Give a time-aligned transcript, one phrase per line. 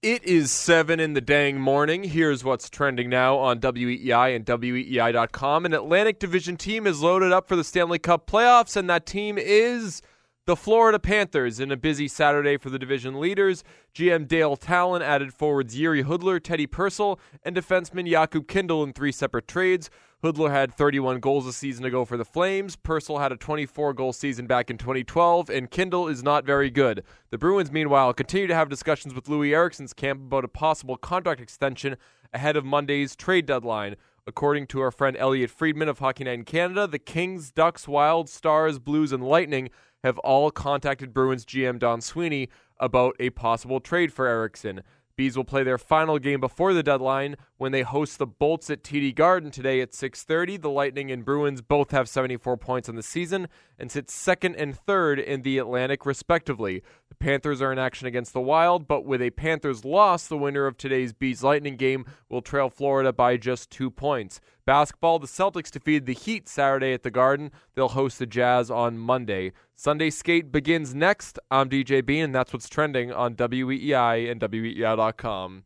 [0.00, 2.04] It is 7 in the dang morning.
[2.04, 5.66] Here's what's trending now on WEEI and WEEI.com.
[5.66, 9.36] An Atlantic Division team is loaded up for the Stanley Cup playoffs, and that team
[9.36, 10.00] is
[10.46, 11.58] the Florida Panthers.
[11.58, 16.40] In a busy Saturday for the division leaders, GM Dale Tallon added forwards Jiri Hudler,
[16.40, 19.90] Teddy Purcell, and defenseman Jakub Kindl in three separate trades.
[20.22, 22.74] Hudler had 31 goals a season ago for the Flames.
[22.74, 27.04] Purcell had a 24 goal season back in 2012, and Kindl is not very good.
[27.30, 31.40] The Bruins, meanwhile, continue to have discussions with Loui Eriksson's camp about a possible contract
[31.40, 31.96] extension
[32.34, 33.94] ahead of Monday's trade deadline.
[34.26, 38.28] According to our friend Elliotte Friedman of Hockey Night in Canada, the Kings, Ducks, Wild,
[38.28, 39.70] Stars, Blues, and Lightning
[40.02, 42.48] have all contacted Bruins GM Don Sweeney
[42.80, 44.82] about a possible trade for Eriksson.
[45.14, 48.82] Bees will play their final game before the deadline when they host the Bolts at
[48.82, 50.56] TD Garden today at 6:30.
[50.56, 53.48] The Lightning and Bruins both have 74 points on the season
[53.78, 56.82] and sit second and third in the Atlantic respectively.
[57.08, 60.66] The Panthers are in action against the Wild, but with a Panthers loss, the winner
[60.66, 64.40] of today's Bees Lightning game will trail Florida by just 2 points.
[64.64, 67.50] Basketball, the Celtics defeated the Heat Saturday at the Garden.
[67.74, 69.52] They'll host the Jazz on Monday.
[69.74, 71.38] Sunday skate begins next.
[71.50, 75.64] I'm DJ Bean, and that's what's trending on WEEI and WEEI.com.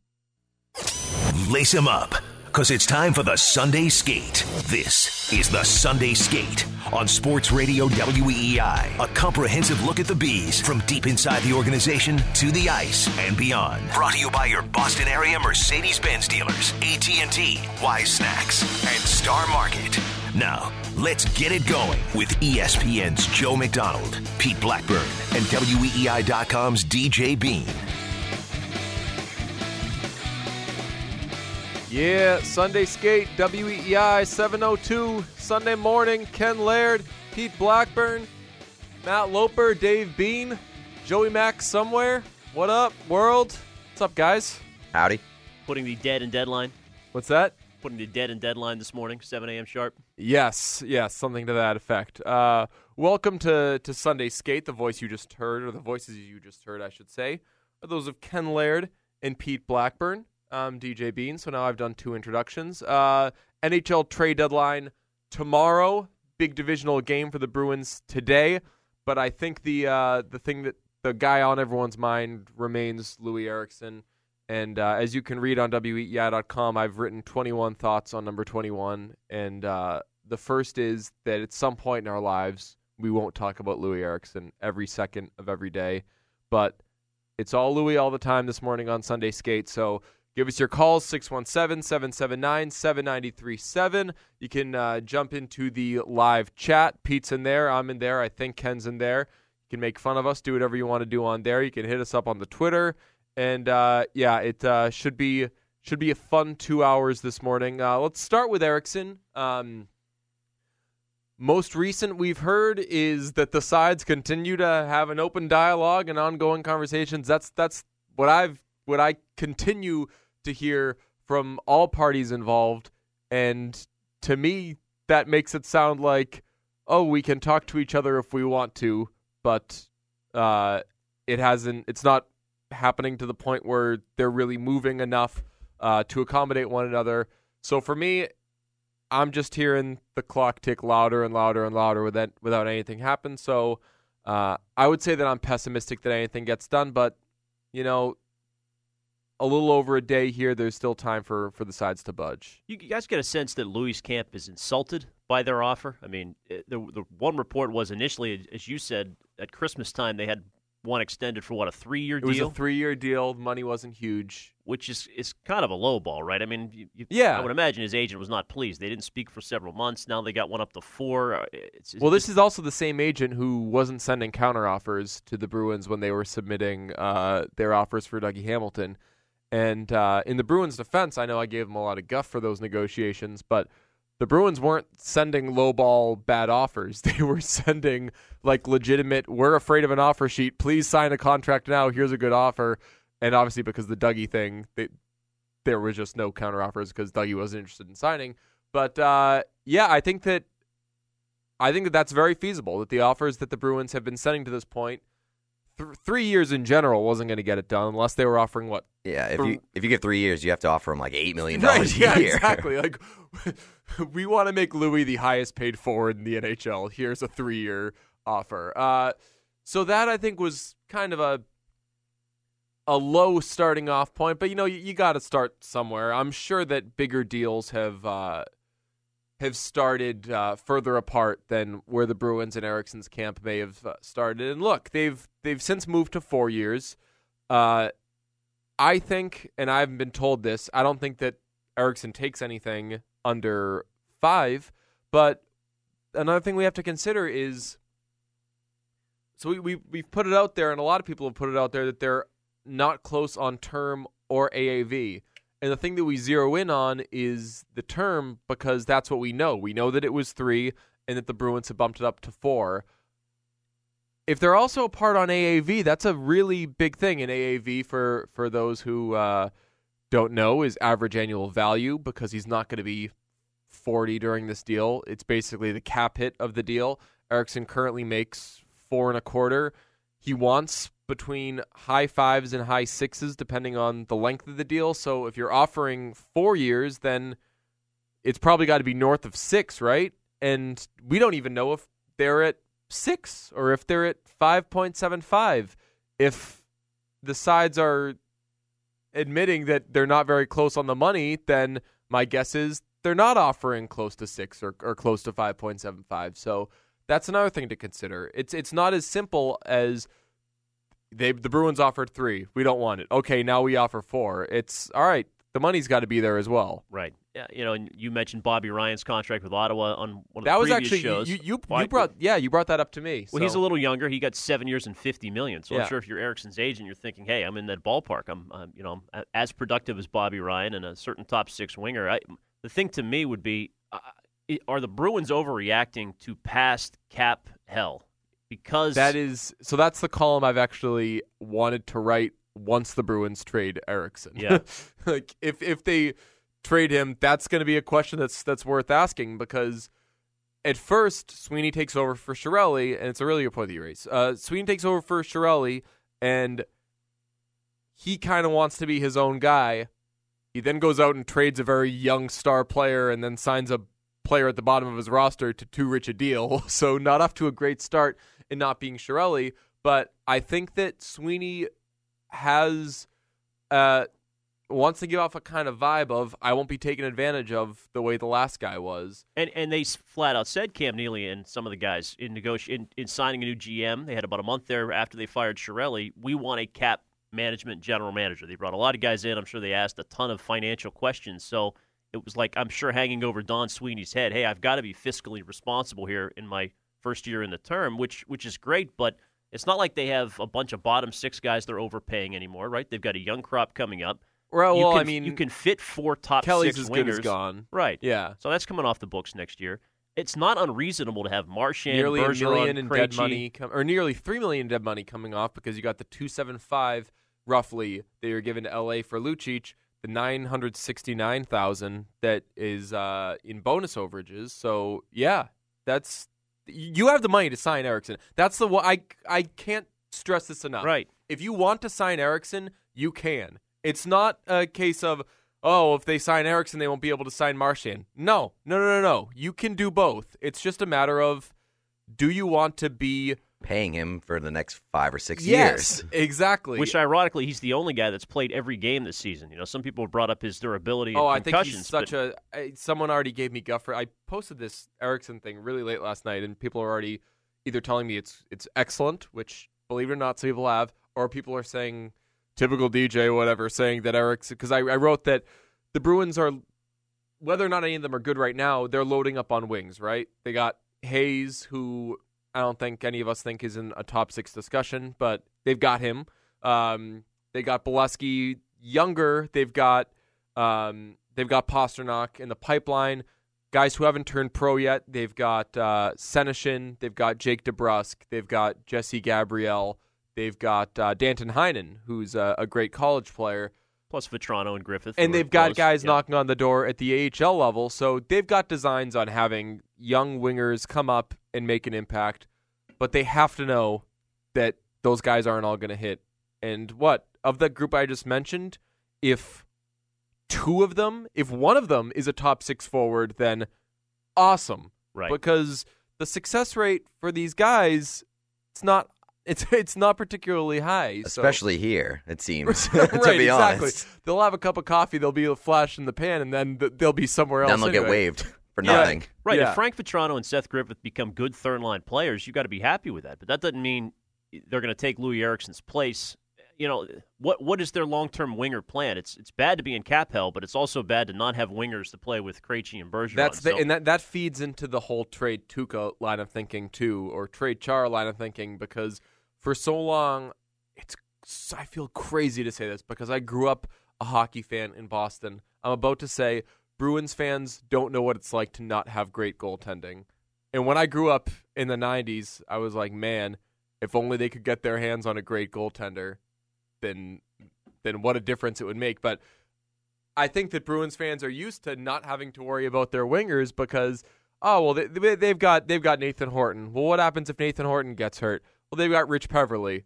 [1.33, 4.44] Lace him up, because it's time for the Sunday Skate.
[4.66, 9.02] This is the Sunday Skate on Sports Radio WEEI.
[9.02, 13.34] A comprehensive look at the Bees from deep inside the organization to the ice and
[13.34, 13.83] beyond.
[13.94, 19.98] Brought to you by your Boston area Mercedes-Benz dealers, AT&T, Wise Snacks, and Star Market.
[20.34, 27.64] Now, let's get it going with ESPN's Joe McDonald, Pete Blackburn, and WEEI.com's DJ Bean.
[31.93, 38.27] Yeah, Sunday skate, WEEI 702, Sunday morning, Ken Laird, Pete Blackburn,
[39.05, 40.59] Matt Loper, Dave Bean,
[41.05, 42.23] Joey Mack somewhere.
[42.55, 43.59] What up, world?
[43.91, 44.59] What's up, guys?
[44.95, 45.21] Howdy.
[45.67, 46.73] Putting the dead in deadline.
[47.12, 47.57] What's that?
[47.83, 49.67] Putting the dead in deadline this morning, 7 a.m.
[49.67, 49.95] sharp.
[50.17, 52.22] Yes, yes, something to that effect.
[52.22, 54.65] Uh, welcome to, to Sunday Skate.
[54.65, 57.41] The voice you just heard, or the voices you just heard, I should say,
[57.83, 58.89] are those of Ken Laird
[59.21, 60.25] and Pete Blackburn.
[60.53, 62.83] I'm DJ Bean, so now I've done two introductions.
[62.83, 63.31] Uh,
[63.63, 64.91] NHL trade deadline
[65.31, 66.09] tomorrow.
[66.39, 68.61] Big divisional game for the Bruins today,
[69.07, 73.47] but I think the uh, the thing that the guy on everyone's mind remains Loui
[73.47, 74.03] Eriksson.
[74.49, 79.15] And uh, as you can read on WEEI.com, I've written 21 thoughts on number 21.
[79.31, 83.61] And uh, the first is that at some point in our lives, we won't talk
[83.61, 86.03] about Loui Eriksson every second of every day.
[86.51, 86.79] But
[87.39, 89.69] it's all Loui all the time this morning on Sunday Skate.
[89.69, 90.03] So
[90.37, 94.12] give us your calls 617 779 7937.
[94.41, 97.03] You can uh, jump into the live chat.
[97.03, 97.70] Pete's in there.
[97.70, 98.20] I'm in there.
[98.20, 99.28] I think Ken's in there.
[99.69, 101.62] You can make fun of us, do whatever you want to do on there.
[101.62, 102.97] You can hit us up on the Twitter.
[103.37, 105.48] And uh, yeah, it uh, should be
[105.81, 107.81] should be a fun two hours this morning.
[107.81, 109.19] Uh, let's start with Eriksson.
[109.34, 109.88] Um,
[111.38, 116.19] most recent we've heard is that the sides continue to have an open dialogue and
[116.19, 117.26] ongoing conversations.
[117.26, 117.82] That's that's
[118.15, 120.06] what I've what I continue
[120.44, 122.91] to hear from all parties involved,
[123.30, 123.86] and
[124.22, 124.76] to me
[125.08, 126.42] that makes it sound like
[126.86, 129.08] oh we can talk to each other if we want to,
[129.42, 129.86] but
[130.34, 130.80] uh,
[131.26, 131.84] it hasn't.
[131.88, 132.26] It's not
[132.70, 135.42] happening to the point where they're really moving enough
[135.80, 137.28] uh, to accommodate one another.
[137.62, 138.28] So for me,
[139.10, 143.36] I'm just hearing the clock tick louder and louder and louder without without anything happen.
[143.36, 143.80] So
[144.24, 147.16] uh, I would say that I'm pessimistic that anything gets done, but
[147.72, 148.16] you know,
[149.42, 150.54] a little over a day here.
[150.54, 152.62] There's still time for for the sides to budge.
[152.69, 155.98] You guys get a sense that Loui's Camp is insulted by their offer?
[156.03, 160.26] I mean, the, the one report was initially, as you said, at Christmas time, they
[160.26, 160.44] had
[160.84, 162.28] one extended for what, a three year deal.
[162.28, 163.34] It was a three year deal.
[163.34, 164.54] Money wasn't huge.
[164.64, 166.41] which is, is kind of a low ball, right?
[166.42, 167.36] I mean, you, you, Yeah.
[167.38, 168.80] I would imagine his agent was not pleased.
[168.80, 170.06] They didn't speak for several months.
[170.09, 171.34] Now they got one up to four.
[171.34, 175.48] Uh, It's, Well, this is also the same agent who wasn't sending counteroffers to the
[175.48, 178.97] Bruins when they were submitting uh, their offers for Dougie Hamilton.
[179.53, 182.27] And uh, in the Bruins' defense, I know I gave them a lot of guff
[182.27, 183.69] for those negotiations, but
[184.19, 187.03] the Bruins weren't sending lowball bad offers.
[187.13, 188.10] They were sending
[188.43, 189.28] like legitimate.
[189.28, 190.59] We're afraid of an offer sheet.
[190.59, 191.91] Please sign a contract now.
[191.91, 192.78] Here's a good offer.
[193.21, 194.89] And obviously, because the Dougie thing, they,
[195.66, 198.37] there was just no counteroffers because Dougie wasn't interested in signing.
[198.72, 200.45] But uh, yeah, I think that
[201.60, 202.78] I think that that's very feasible.
[202.78, 205.03] That the offers that the Bruins have been sending to this point,
[205.78, 208.69] th- three years in general, wasn't going to get it done unless they were offering
[208.69, 211.15] what Yeah, if you if you give three years, you have to offer him like
[211.15, 212.01] eight million dollars right?
[212.01, 212.34] Yeah, a year.
[212.36, 212.77] exactly.
[212.77, 213.01] Like
[214.13, 216.92] we want to make Loui the highest paid forward in the NHL.
[216.92, 217.95] Here's a three year
[218.27, 218.72] offer.
[218.77, 219.13] Uh,
[219.65, 221.41] so that I think was kind of a
[222.89, 226.13] a low starting off point, but you know you, you got to start somewhere.
[226.13, 228.45] I'm sure that bigger deals have uh,
[229.42, 233.94] have started uh, further apart than where the Bruins and Eriksson's camp may have uh,
[234.00, 234.50] started.
[234.50, 236.97] And look, they've they've since moved to four years.
[237.50, 237.91] Uh,
[238.78, 240.71] I think, and I haven't been told this.
[240.72, 241.34] I don't think that
[241.77, 243.84] Eriksson takes anything under
[244.21, 244.72] five,
[245.10, 245.42] but
[246.15, 247.77] another thing we have to consider is.
[249.36, 251.48] So we, we we've put it out there, and a lot of people have put
[251.48, 252.27] it out there that they're
[252.65, 255.22] not close on term or AAV.
[255.62, 259.32] And the thing that we zero in on is the term because that's what we
[259.32, 259.56] know.
[259.56, 260.73] We know that it was three
[261.06, 262.85] and that the Bruins have bumped it up to four.
[264.26, 267.20] If they're also a part on AAV, that's a really big thing.
[267.20, 269.50] in AAV, for for those who uh,
[270.11, 273.11] don't know, is average annual value because he's not going to be
[273.70, 275.02] 40 during this deal.
[275.06, 277.00] It's basically the cap hit of the deal.
[277.30, 279.73] Eriksson currently makes four and a quarter.
[280.18, 284.94] He wants between high fives and high sixes, depending on the length of the deal.
[284.94, 287.37] So if you're offering four years, then
[288.25, 290.14] it's probably got to be north of six, right?
[290.40, 292.56] And we don't even know if they're at
[292.88, 295.75] six or if they're at 5.75.
[296.18, 296.62] If
[297.23, 298.14] the sides are
[299.12, 303.37] admitting that they're not very close on the money, then my guess is they're not
[303.37, 306.38] offering close to six or, or close to 5.75.
[306.38, 306.70] So
[307.06, 308.30] that's another thing to consider.
[308.32, 310.09] It's it's not as simple as
[311.12, 312.47] they the Bruins offered three.
[312.54, 313.06] We don't want it.
[313.11, 314.44] Okay, now we offer four.
[314.44, 315.26] It's all right.
[315.54, 316.85] The money's got to be there as well.
[316.90, 317.12] Right.
[317.35, 317.47] Yeah.
[317.52, 320.59] You know, and you mentioned Bobby Ryan's contract with Ottawa on one of that the
[320.59, 321.28] was previous actually shows.
[321.28, 323.26] you you, you brought yeah you brought that up to me.
[323.32, 324.09] Well, he's a little younger.
[324.09, 325.62] He got seven years and fifty million.
[325.62, 325.82] So Yeah.
[325.82, 328.23] I'm sure if you're Eriksson's agent, you're thinking, "Hey, I'm in that ballpark.
[328.28, 331.76] I'm, I'm you know, I'm as productive as Bobby Ryan and a certain top six
[331.76, 332.20] winger." I,
[332.62, 333.99] the thing to me would be, uh,
[334.68, 338.06] are the Bruins overreacting to past cap hell?
[338.57, 339.76] Because That is so.
[339.76, 344.33] That's the column I've actually wanted to write once the Bruins trade Eriksson.
[344.37, 344.59] Yeah.
[345.07, 346.12] like if if they
[346.62, 349.88] trade him, that's going to be a question that's that's worth asking because
[350.66, 353.83] at first Sweeney takes over for Chiarelli, and it's a really good point that you
[353.83, 354.07] raise.
[354.07, 355.83] Uh, Sweeney takes over for Chiarelli,
[356.21, 356.66] and
[357.95, 359.88] he kind of wants to be his own guy.
[360.52, 363.81] He then goes out and trades a very young star player, and then signs a
[364.25, 366.62] player at the bottom of his roster to too rich a deal.
[366.69, 368.19] So not off to a great start
[368.59, 369.52] not being Chiarelli.
[369.83, 371.66] But I think that Sweeney
[372.28, 373.07] has
[373.71, 374.07] uh,
[374.73, 377.88] wants to give off a kind of vibe of I won't be taken advantage of
[377.93, 379.25] the way the last guy was.
[379.37, 382.69] And and they flat out said Cam Neely and some of the guys in negoti-
[382.69, 384.07] in, in signing a new GM.
[384.07, 386.12] They had about a month there after they fired Chiarelli.
[386.21, 387.02] We want a cap
[387.33, 388.47] management general manager.
[388.47, 389.38] They brought a lot of guys in.
[389.38, 391.45] I'm sure they asked a ton of financial questions.
[391.45, 391.75] So
[392.12, 394.33] it was like I'm sure hanging over Don Sweeney's head.
[394.33, 396.71] Hey, I've got to be fiscally responsible here in my
[397.02, 399.16] first year in the term, which which is great, but.
[399.54, 402.88] It's not like they have a bunch of bottom six guys they're overpaying anymore, right?
[402.88, 404.25] They've got a young crop coming up.
[404.50, 406.95] Well, You can, I mean, you can fit four top Kelly's six as wingers.
[407.04, 407.66] good as gone.
[407.71, 407.99] Right.
[408.00, 409.81] Yeah, So that's coming off the books next year.
[410.16, 413.85] It's not unreasonable to have Marchand, nearly a Bergeron, million in dead money, com- or
[413.85, 417.12] nearly three million in dead money coming off because you got the two seven five
[417.47, 422.45] roughly that you're given to LA for Lucic, the nine hundred sixty nine thousand that
[422.57, 424.50] is uh, in bonus overages.
[424.52, 425.49] So yeah,
[425.85, 426.28] that's
[426.66, 428.16] you have the money to sign Eriksson.
[428.37, 430.85] That's the one I I can't stress this enough.
[430.85, 431.09] Right.
[431.28, 433.59] If you want to sign Eriksson, you can.
[433.82, 435.23] It's not a case of
[435.62, 438.07] oh, if they sign Eriksson, they won't be able to sign Marchand.
[438.16, 439.31] No, no, no, no, no.
[439.35, 440.37] You can do both.
[440.40, 441.52] It's just a matter of
[442.14, 446.11] do you want to be Paying him for the next five or six yes, years.
[446.12, 446.78] exactly.
[446.78, 449.50] Which, ironically, he's the only guy that's played every game this season.
[449.50, 451.14] You know, some people have brought up his durability.
[451.14, 452.59] oh, and I think concussions, he's such but a.
[452.59, 453.95] I- Someone already gave me guff for.
[453.95, 457.21] I posted this Eriksson thing really late last night, and people are already
[457.64, 461.28] either telling me it's it's excellent, which believe it or not, some people have, or
[461.28, 462.12] people are saying
[462.57, 464.57] typical DJ, whatever, saying that Eriksson.
[464.57, 465.45] Because I, I wrote that
[465.95, 466.52] the Bruins are,
[467.38, 470.00] whether or not any of them are good right now, they're loading up on wings.
[470.00, 470.28] Right?
[470.45, 472.19] They got Hayes, who
[472.54, 475.78] I don't think any of us think is in a top six discussion, but they've
[475.80, 476.26] got him.
[476.62, 479.49] Um, they got Beleskey younger.
[479.52, 480.09] They've got
[480.56, 483.25] um, they've got Pastrnak in the pipeline.
[483.73, 485.02] Guys who haven't turned pro yet.
[485.09, 486.99] They've got uh, Senyshyn.
[487.00, 488.16] They've got Jake DeBrusk.
[488.30, 489.99] They've got Jesse Gabrielle.
[490.37, 493.73] They've got uh, Danton Heinen, who's a, a great college player
[494.11, 495.14] plus Vatrano and Griffith.
[495.16, 495.76] and they've got close.
[495.76, 496.09] guys Yeah.
[496.09, 500.38] knocking on the door at the AHL level, so they've got designs on having young
[500.38, 502.47] wingers come up and make an impact,
[502.99, 504.04] but they have to know
[504.54, 506.21] that those guys aren't all going to hit.
[506.62, 508.78] And what of the group I just mentioned,
[509.21, 509.64] if
[510.49, 513.66] two of them, if one of them is a top six forward, then
[514.37, 515.30] awesome, Right.
[515.30, 515.85] because
[516.18, 518.23] the success rate for these guys,
[518.75, 519.09] it's not
[519.44, 521.23] it's it's not particularly high.
[521.23, 522.88] so- Especially here, it seems.
[522.94, 523.49] right, to be exactly.
[523.87, 525.18] honest, They'll have a cup of coffee.
[525.18, 527.73] They'll be a flash in the pan, and then they'll be somewhere else.
[527.73, 528.32] then they'll get anyway.
[528.76, 529.00] Waived for Yeah.
[529.00, 529.23] nothing.
[529.45, 529.59] Right.
[529.59, 529.69] Yeah.
[529.71, 532.81] If Frank Vatrano and Seth Griffith become good third line players, you got to be
[532.81, 533.38] happy with that.
[533.38, 534.12] But that doesn't mean
[534.69, 536.37] they're going to take Loui Eriksson's place.
[536.79, 537.07] You know
[537.38, 537.62] what?
[537.62, 539.17] What is their long term winger plan?
[539.19, 541.71] It's it's bad to be in cap hell, but it's also bad to not have
[541.71, 543.37] wingers to play with Krejci and Bergeron.
[543.37, 546.88] That's the, So- and that that feeds into the whole trade Tuukka line of thinking
[546.88, 549.21] too, or trade Char line of thinking, because
[549.61, 550.52] for so long,
[550.97, 551.14] it's
[551.76, 553.87] I feel crazy to say this because I grew up
[554.21, 555.61] a hockey fan in Boston.
[555.85, 556.62] I'm about to say
[557.02, 560.23] Bruins fans don't know what it's like to not have great goaltending,
[560.73, 563.56] and when I grew up in the '90s, I was like, man,
[564.00, 566.37] if only they could get their hands on a great goaltender,
[567.00, 567.40] then
[568.04, 569.21] then what a difference it would make.
[569.21, 569.40] But
[570.37, 573.75] I think that Bruins fans are used to not having to worry about their wingers
[573.75, 574.23] because
[574.62, 576.92] oh well they, they've got they've got Nathan Horton.
[576.92, 578.62] Well, what happens if Nathan Horton gets hurt?
[578.92, 580.04] Well, they've got Rich Peverley.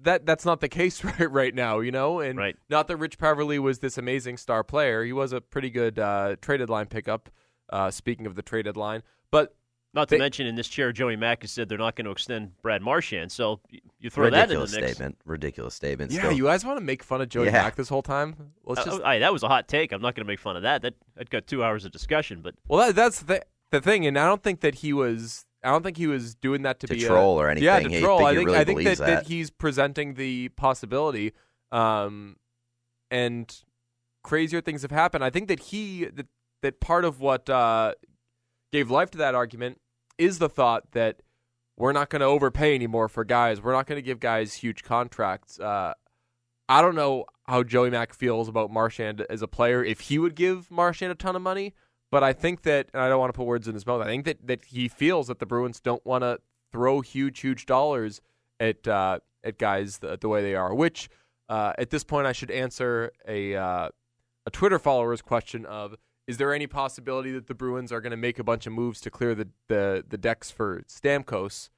[0.00, 2.56] That that's not the case right right now, you know, and Right.
[2.68, 5.04] not that Rich Peverley was this amazing star player.
[5.04, 7.30] He was a pretty good uh, traded line pickup.
[7.70, 9.56] Uh, speaking of the traded line, but
[9.92, 12.12] not to they- mention in this chair, Joey Mack has said they're not going to
[12.12, 13.32] extend Brad Marchand.
[13.32, 13.60] So
[13.98, 14.86] you throw that in the Ridiculous mix.
[14.92, 15.18] statement.
[15.24, 16.12] Ridiculous statement.
[16.12, 16.32] yeah, still.
[16.32, 17.52] you guys want to make fun of Joey Yeah.
[17.52, 18.36] Mack this whole time?
[18.64, 19.90] Let's Uh, just aye, that was a hot take.
[19.90, 20.82] I'm not going to make fun of that.
[20.82, 22.40] That that got two hours of discussion.
[22.40, 25.44] But Well, that, that's the the thing, and I don't think that he was.
[25.66, 27.64] I don't think he was doing that to, To be a- troll or anything.
[27.66, 28.24] Yeah, to He- troll.
[28.24, 29.26] I think really I think that, that that.
[29.26, 31.32] he's presenting the possibility,
[31.72, 32.36] um,
[33.10, 33.54] and
[34.22, 35.24] crazier things have happened.
[35.24, 36.26] I think that he that
[36.62, 37.94] that part of what uh,
[38.72, 39.80] gave life to that argument
[40.18, 41.20] is the thought that
[41.76, 43.60] we're not going to overpay anymore for guys.
[43.60, 45.60] We're not going to give guys huge contracts.
[45.60, 45.92] Uh,
[46.68, 49.84] I don't know how Joey Mack feels about Marchand as a player.
[49.84, 51.74] If he would give Marchand a ton of money,
[52.10, 54.00] but I think that, and I don't want to put words in his mouth.
[54.00, 56.38] I think that, that he feels that the Bruins don't want to
[56.70, 58.20] throw huge, huge dollars
[58.60, 60.74] at uh, at guys the, the way they are.
[60.74, 61.08] Which
[61.48, 63.88] uh, at this point, I should answer a uh,
[64.46, 65.96] a Twitter follower's question of:
[66.26, 69.00] Is there any possibility that the Bruins are going to make a bunch of moves
[69.02, 71.70] to clear the the, the decks for Stamkos?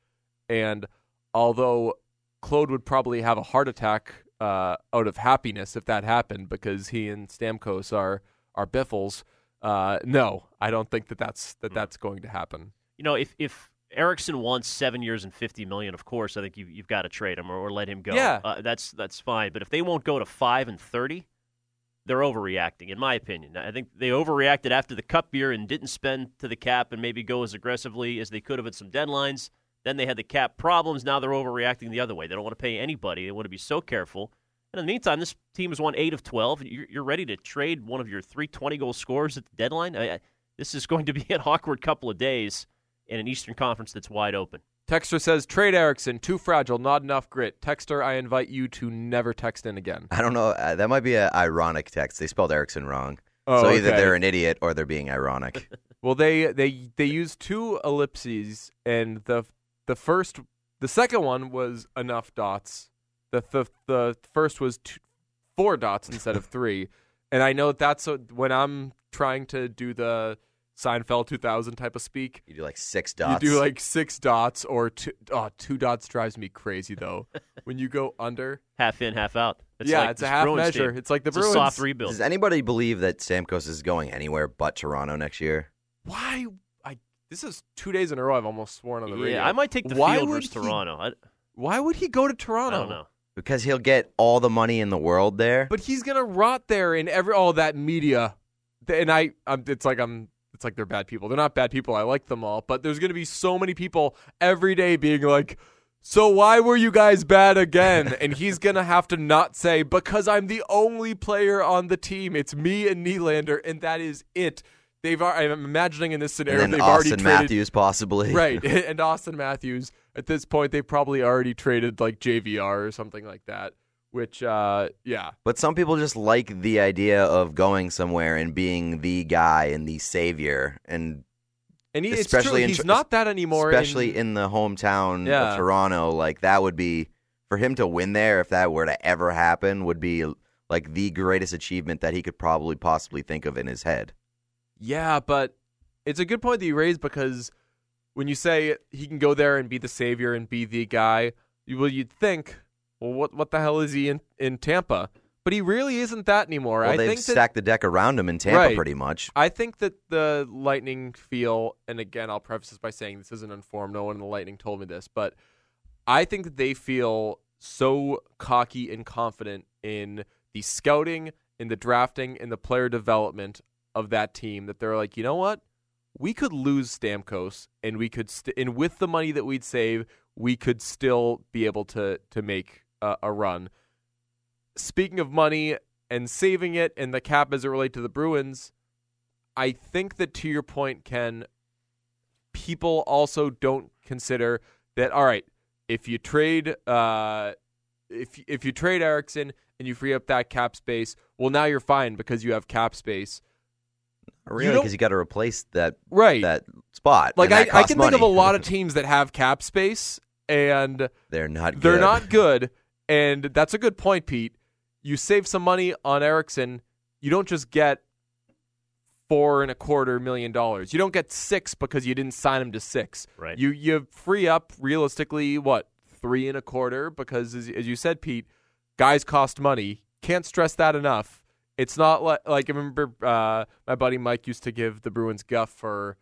[0.48, 0.86] And
[1.34, 1.94] although
[2.40, 6.88] Claude would probably have a heart attack uh, out of happiness if that happened because
[6.88, 8.22] he and Stamkos are
[8.54, 9.24] are biffles.
[9.62, 12.72] Uh, no, I don't think that that's that that's going to happen.
[12.96, 16.56] you know, if if Eriksson wants seven years and fifty million, of course, I think
[16.56, 18.14] you, you've got to trade him or, or let him go.
[18.14, 18.40] Yeah.
[18.44, 19.52] uh, that's that's fine.
[19.52, 21.26] But if they won't go to five and thirty,
[22.06, 23.56] they're overreacting, in my opinion.
[23.56, 27.02] I think they overreacted after the Cup year and didn't spend to the cap and
[27.02, 29.50] maybe go as aggressively as they could have at some deadlines.
[29.84, 31.04] Then they had the cap problems.
[31.04, 32.26] Now they're overreacting the other way.
[32.26, 33.24] They don't want to pay anybody.
[33.24, 34.32] They want to be so careful.
[34.72, 36.62] And in the meantime, this team has won eight of twelve.
[36.62, 39.96] You're, you're ready to trade one of your three 20 goal scorers at the deadline.
[39.96, 40.20] I, I,
[40.56, 42.66] this is going to be an awkward couple of days
[43.06, 44.60] in an Eastern Conference that's wide open.
[44.88, 47.60] Texter says trade Eriksson too fragile, not enough grit.
[47.60, 50.06] Texter, I invite you to never text in again.
[50.10, 50.48] I don't know.
[50.48, 52.18] Uh, that might be an ironic text.
[52.18, 53.18] They spelled Eriksson wrong.
[53.46, 53.96] Oh, so either okay.
[53.96, 55.68] they're an idiot or they're being ironic.
[56.00, 59.44] Well, they they they used two ellipses, and the
[59.86, 60.38] the first,
[60.80, 62.87] the second one was enough dots.
[63.32, 65.00] The the the first was two,
[65.56, 66.88] four dots instead of three,
[67.32, 70.38] and I know that's a, when I'm trying to do the
[70.78, 72.42] Seinfeld 2000 type of speak.
[72.46, 73.42] you do like six dots.
[73.42, 75.10] You do like six dots or two.
[75.32, 77.26] Oh, two dots drives me crazy though.
[77.64, 79.60] when you go under, Half in, half out.
[79.80, 80.90] It's yeah, like it's a half Bruins measure.
[80.90, 80.98] team.
[80.98, 81.54] It's like the It's Bruins.
[81.54, 82.12] a soft rebuild.
[82.12, 85.70] Does anybody believe that Stamkos is going anywhere but Toronto next year?
[86.04, 86.46] Why?
[86.84, 86.98] I
[87.30, 88.36] this is two days in a row.
[88.36, 89.38] I've almost sworn on the radio.
[89.38, 90.96] yeah, I might take the Why field would versus he- Toronto.
[90.98, 91.12] I,
[91.54, 92.78] Why would he go to I Toronto?
[92.78, 93.06] don't know.
[93.38, 95.68] Because he'll get all the money in the world there.
[95.70, 98.34] But he's gonna rot there in every all that media,
[98.88, 101.28] and I, I'm, it's like I'm, it's like they're bad people.
[101.28, 101.94] They're not bad people.
[101.94, 105.56] I like them all, but there's gonna be so many people every day being like,
[106.02, 110.26] "So why were you guys bad again?" and he's gonna have to not say because
[110.26, 112.34] I'm the only player on the team.
[112.34, 114.64] It's me and Nylander, and that is it.
[115.04, 118.32] They've, I'm imagining in this and scenario, then they've already Auston traded Matthews possibly.
[118.32, 123.24] right and auston matthews at this point they probably already traded like jvr or something
[123.24, 123.72] like that
[124.10, 129.00] which uh yeah But some people just like the idea of going somewhere and being
[129.02, 131.24] the guy and the savior, and
[131.94, 135.50] and he, Especially in he's not that anymore especially in the hometown Yeah.
[135.52, 137.08] of Toronto, like that would be
[137.50, 140.24] for him to win there if that were to ever happen would be
[140.70, 144.12] like the greatest achievement that he could probably possibly think of in his head.
[144.80, 145.54] yeah but
[146.06, 147.50] it's a good point that you raised because
[148.18, 151.30] when you say he can go there and be the savior and be the guy
[151.66, 152.56] you well you'd think
[152.98, 155.08] well what what the hell is he in in tampa
[155.44, 158.18] but he really isn't that anymore Well, i they've think that stacked the deck around
[158.18, 158.76] him in Tampa Right.
[158.76, 159.30] pretty much.
[159.36, 163.50] I think that the Lightning feel, and again, I'll preface this by saying this isn't
[163.50, 163.94] informed.
[163.94, 165.34] No one in the Lightning told me this, but
[166.06, 172.36] I think that they feel so cocky and confident in the scouting, in the drafting,
[172.36, 173.62] in the player development
[173.94, 175.62] of that team that they're like, you know what?
[176.18, 180.04] We could lose Stamkos, and we could, st- and with the money that we'd save,
[180.34, 183.70] we could still be able to to make a, a run.
[184.76, 185.76] Speaking of money
[186.10, 188.72] and saving it, and the cap as it relate to the Bruins,
[189.56, 191.44] I think that to your point, Ken,
[192.52, 194.60] people also don't consider
[194.96, 195.10] that.
[195.12, 195.44] All right,
[195.88, 197.52] if you trade, uh,
[198.10, 201.80] if if you trade Eriksson and you free up that cap space, well, now you're
[201.80, 203.40] fine because you have cap space.
[204.50, 206.42] Really, because you, got to replace that Right.
[206.42, 207.34] that spot.
[207.36, 211.08] like I, I can think of a lot of teams that have cap space and
[211.30, 211.80] They're not.
[211.80, 212.00] they're good.
[212.00, 212.70] not good.
[213.08, 214.54] And that's a good point, Pete.
[215.02, 216.82] You save some money on Eriksson.
[217.20, 218.02] You don't just get
[219.28, 220.92] four and a quarter million dollars.
[220.92, 223.26] You don't get six because you didn't sign him to six.
[223.36, 223.58] Right.
[223.58, 225.88] You you free up realistically what
[226.20, 228.46] three and a quarter because as, as you said, Pete,
[228.96, 230.02] guys cost money.
[230.22, 231.42] Can't stress that enough.
[231.78, 235.42] It's not like like I remember uh, my buddy Mike used to give the Bruins
[235.42, 236.16] guff for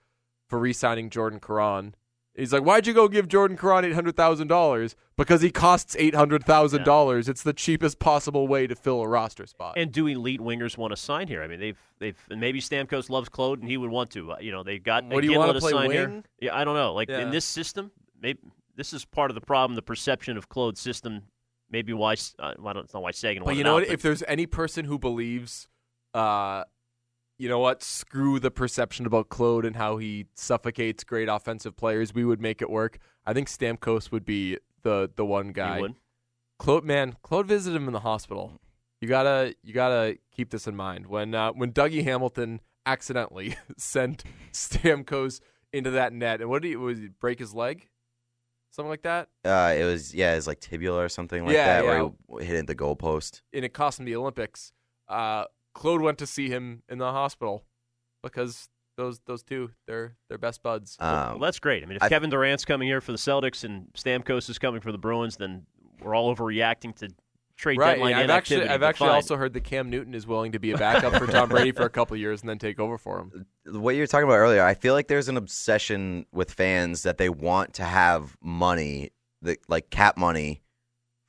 [0.48, 1.96] for re-signing Jordan Caron.
[2.36, 4.94] He's like, "Why'd you go give Jordan Caron eight hundred thousand dollars?
[5.16, 7.26] Because he costs eight hundred thousand dollars.
[7.30, 10.92] It's the cheapest possible way to fill a roster spot." And do elite wingers want
[10.92, 11.42] to sign here?
[11.42, 14.32] I mean, they've they've maybe Stamkos loves Claude and he would want to.
[14.32, 16.08] Uh, you know, they've got What do you wanna play sign here.
[16.10, 16.25] wing?
[16.38, 16.92] Yeah, I don't know.
[16.92, 17.20] Like Yeah.
[17.20, 18.40] in this system, maybe
[18.76, 19.75] this is part of the problem.
[19.75, 21.22] The perception of Claude's system.
[21.70, 23.42] Maybe why uh, I don't know why Seguin.
[23.44, 23.88] But you know out, what?
[23.88, 25.68] If there's any person who believes,
[26.14, 26.64] uh,
[27.38, 27.82] you know what?
[27.82, 32.14] Screw the perception about Claude and how he suffocates great offensive players.
[32.14, 32.99] We would make it work.
[33.25, 35.80] I think Stamkos would be the the one guy.
[35.80, 35.94] would.
[36.58, 38.52] Claude, man, Claude visited him in the hospital.
[39.00, 44.25] You gotta you gotta keep this in mind when uh, when Dougie Hamilton accidentally sent
[44.52, 45.40] Stamkos
[45.73, 47.88] into that net, and what did he was he break his leg,
[48.76, 51.83] something like that, Uh, it was yeah, it was like tibula or something like Yeah,
[51.83, 52.09] that, yeah.
[52.26, 53.42] where he hit the goalpost.
[53.52, 54.73] and it cost him the Olympics.
[55.09, 57.64] Uh, Claude went to see him in the hospital
[58.23, 60.96] because those those two they're they're best buds.
[61.00, 61.83] Well, Um, that's great.
[61.83, 64.81] I mean, if I- Kevin Durant's coming here for the Celtics and Stamkos is coming
[64.81, 65.66] for the Bruins, then
[66.00, 67.09] we're all overreacting to
[67.57, 69.14] trade right, deadline and I've actually I've actually fine.
[69.14, 71.85] also heard that Cam Newton is willing to be a backup for Tom Brady for
[71.85, 73.47] a couple of years and then take over for him.
[73.81, 77.19] what you were talking about earlier, I feel like there's an obsession with fans that
[77.19, 79.11] they want to have money,
[79.42, 80.62] the, like cap money,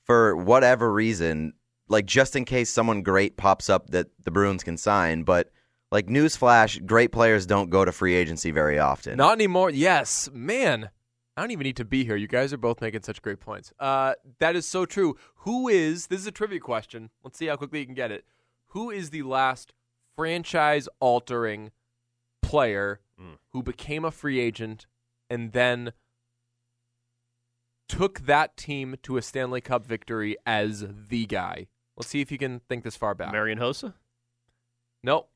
[0.06, 1.54] for whatever reason,
[1.88, 5.24] like just in case someone great pops up that the Bruins can sign.
[5.24, 5.52] But
[5.92, 9.18] like newsflash, great players don't go to free agency very often.
[9.18, 9.70] Not anymore.
[9.70, 10.90] Yes, man.
[11.38, 12.16] I don't even need to be here.
[12.16, 13.72] You guys are both making such great points.
[13.80, 15.16] Uh, that is so true.
[15.42, 16.08] Who is?
[16.08, 17.12] This is a trivia question.
[17.24, 18.26] Let's see how quickly you can get it.
[18.70, 19.72] Who is the last
[20.16, 21.72] franchise-altering
[22.42, 23.38] player Mm.
[23.50, 24.86] who became a free agent
[25.30, 25.94] and then
[27.88, 31.68] took that team to a Stanley Cup victory as the guy?
[31.96, 33.32] Let's see if you can think this far back.
[33.32, 33.94] Marian Hossa,
[35.04, 35.30] nope.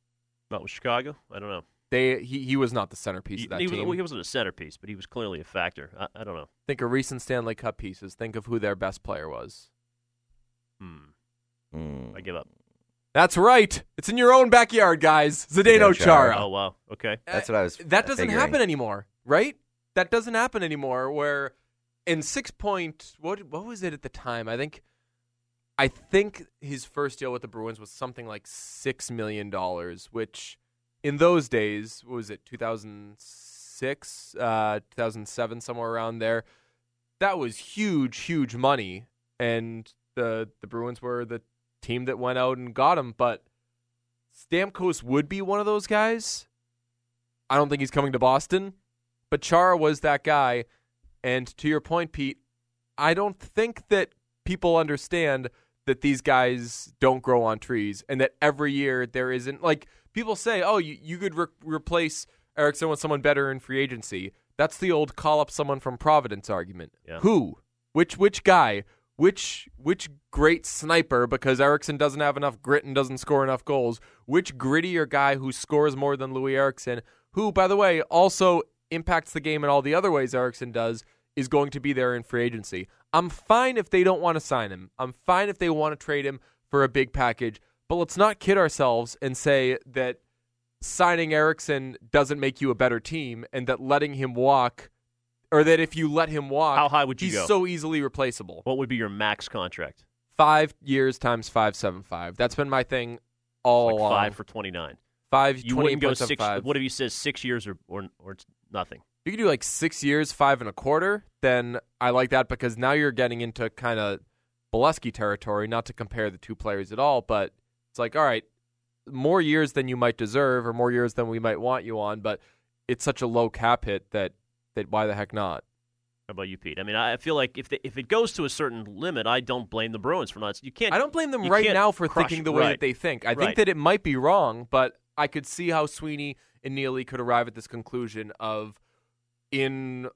[0.51, 1.15] not with Chicago.
[1.31, 1.63] I don't know.
[1.91, 3.79] They he, he was not the centerpiece He, of that he, team.
[3.79, 5.91] was, well, he wasn't a centerpiece, but he was clearly a factor.
[5.99, 6.47] I, I don't know.
[6.65, 8.15] think of recent Stanley Cup pieces.
[8.15, 9.69] Think of who their best player was.
[10.79, 11.11] Hmm.
[11.75, 12.15] Mm.
[12.15, 12.47] I give up.
[13.13, 13.83] That's right.
[13.97, 15.45] It's in your own backyard, guys.
[15.47, 15.95] Zdeno Zdeno Chara.
[15.95, 16.35] Chara.
[16.39, 16.75] Oh wow.
[16.93, 17.17] Okay.
[17.25, 17.75] That's what I was.
[17.77, 18.39] That doesn't figuring.
[18.39, 19.57] happen anymore, right?
[19.95, 21.11] That doesn't happen anymore.
[21.11, 21.53] Where
[22.07, 24.47] in six point, what what was it at the time?
[24.47, 24.81] I think,
[25.77, 30.57] I think his first deal with the Bruins was something like six million dollars, which
[31.03, 36.19] in those days what was it two thousand six, uh, two thousand seven, somewhere around
[36.19, 36.43] there.
[37.19, 39.05] That was huge, huge money,
[39.39, 41.41] and the the Bruins were the
[41.81, 43.13] team that went out and got him.
[43.17, 43.43] But
[44.33, 46.47] Stamkos would be one of those guys.
[47.49, 48.73] I don't think he's coming to Boston,
[49.29, 50.65] but Chara was that guy.
[51.23, 52.37] And to your point, Pete,
[52.97, 54.09] I don't think that
[54.45, 55.49] people understand
[55.85, 60.35] that these guys don't grow on trees and that every year there isn't like people
[60.35, 62.25] say, oh, you, you could re- replace
[62.57, 64.31] Eriksson with someone better in free agency.
[64.57, 66.93] That's the old call up someone from Providence argument.
[67.07, 67.19] Yeah.
[67.19, 67.57] Who?
[67.93, 68.83] Which which guy?
[69.15, 73.99] Which which great sniper because Eriksson doesn't have enough grit and doesn't score enough goals?
[74.25, 77.01] Which grittier guy who scores more than Loui Eriksson,
[77.33, 81.03] who by the way also impacts the game in all the other ways Eriksson does,
[81.35, 82.87] is going to be there in free agency.
[83.13, 84.91] I'm fine if they don't want to sign him.
[84.97, 87.61] I'm fine if they want to trade him for a big package,
[87.91, 90.21] but let's not kid ourselves and say that
[90.81, 94.89] signing Eriksson doesn't make you a better team and that letting him walk
[95.51, 97.45] or that if you let him walk How high would you he's go?
[97.47, 98.61] so easily replaceable.
[98.63, 100.05] What would be your max contract?
[100.37, 102.37] Five years times five seven five.
[102.37, 103.19] That's been my thing
[103.65, 104.11] all Like along.
[104.11, 104.95] five for twenty nine.
[105.29, 106.27] Five You wouldn't go 28.75.
[106.27, 106.63] six.
[106.63, 108.37] What if he says six years or or or
[108.71, 108.99] nothing?
[109.25, 112.47] If you could do like six years, five and a quarter, then I like that
[112.47, 114.21] because now you're getting into kind of
[114.73, 115.67] Beleskey territory.
[115.67, 117.51] Not to compare the two players at all, but
[117.91, 118.43] it's like, all right,
[119.09, 122.21] more years than you might deserve, or more years than we might want you on,
[122.21, 122.39] but
[122.87, 124.33] it's such a low cap hit that
[124.75, 125.63] that why the heck not?
[126.29, 126.79] How about you, Pete?
[126.79, 129.41] I mean, I feel like if the, if it goes to a certain limit, I
[129.41, 130.63] don't blame the Bruins for not.
[130.63, 130.93] You can't.
[130.93, 132.69] I don't blame them right now for thinking the way right.
[132.69, 133.25] that they think.
[133.25, 133.39] I Right.
[133.39, 137.19] think that it might be wrong, but I could see how Sweeney and Neely could
[137.19, 138.79] arrive at this conclusion of
[139.51, 140.07] in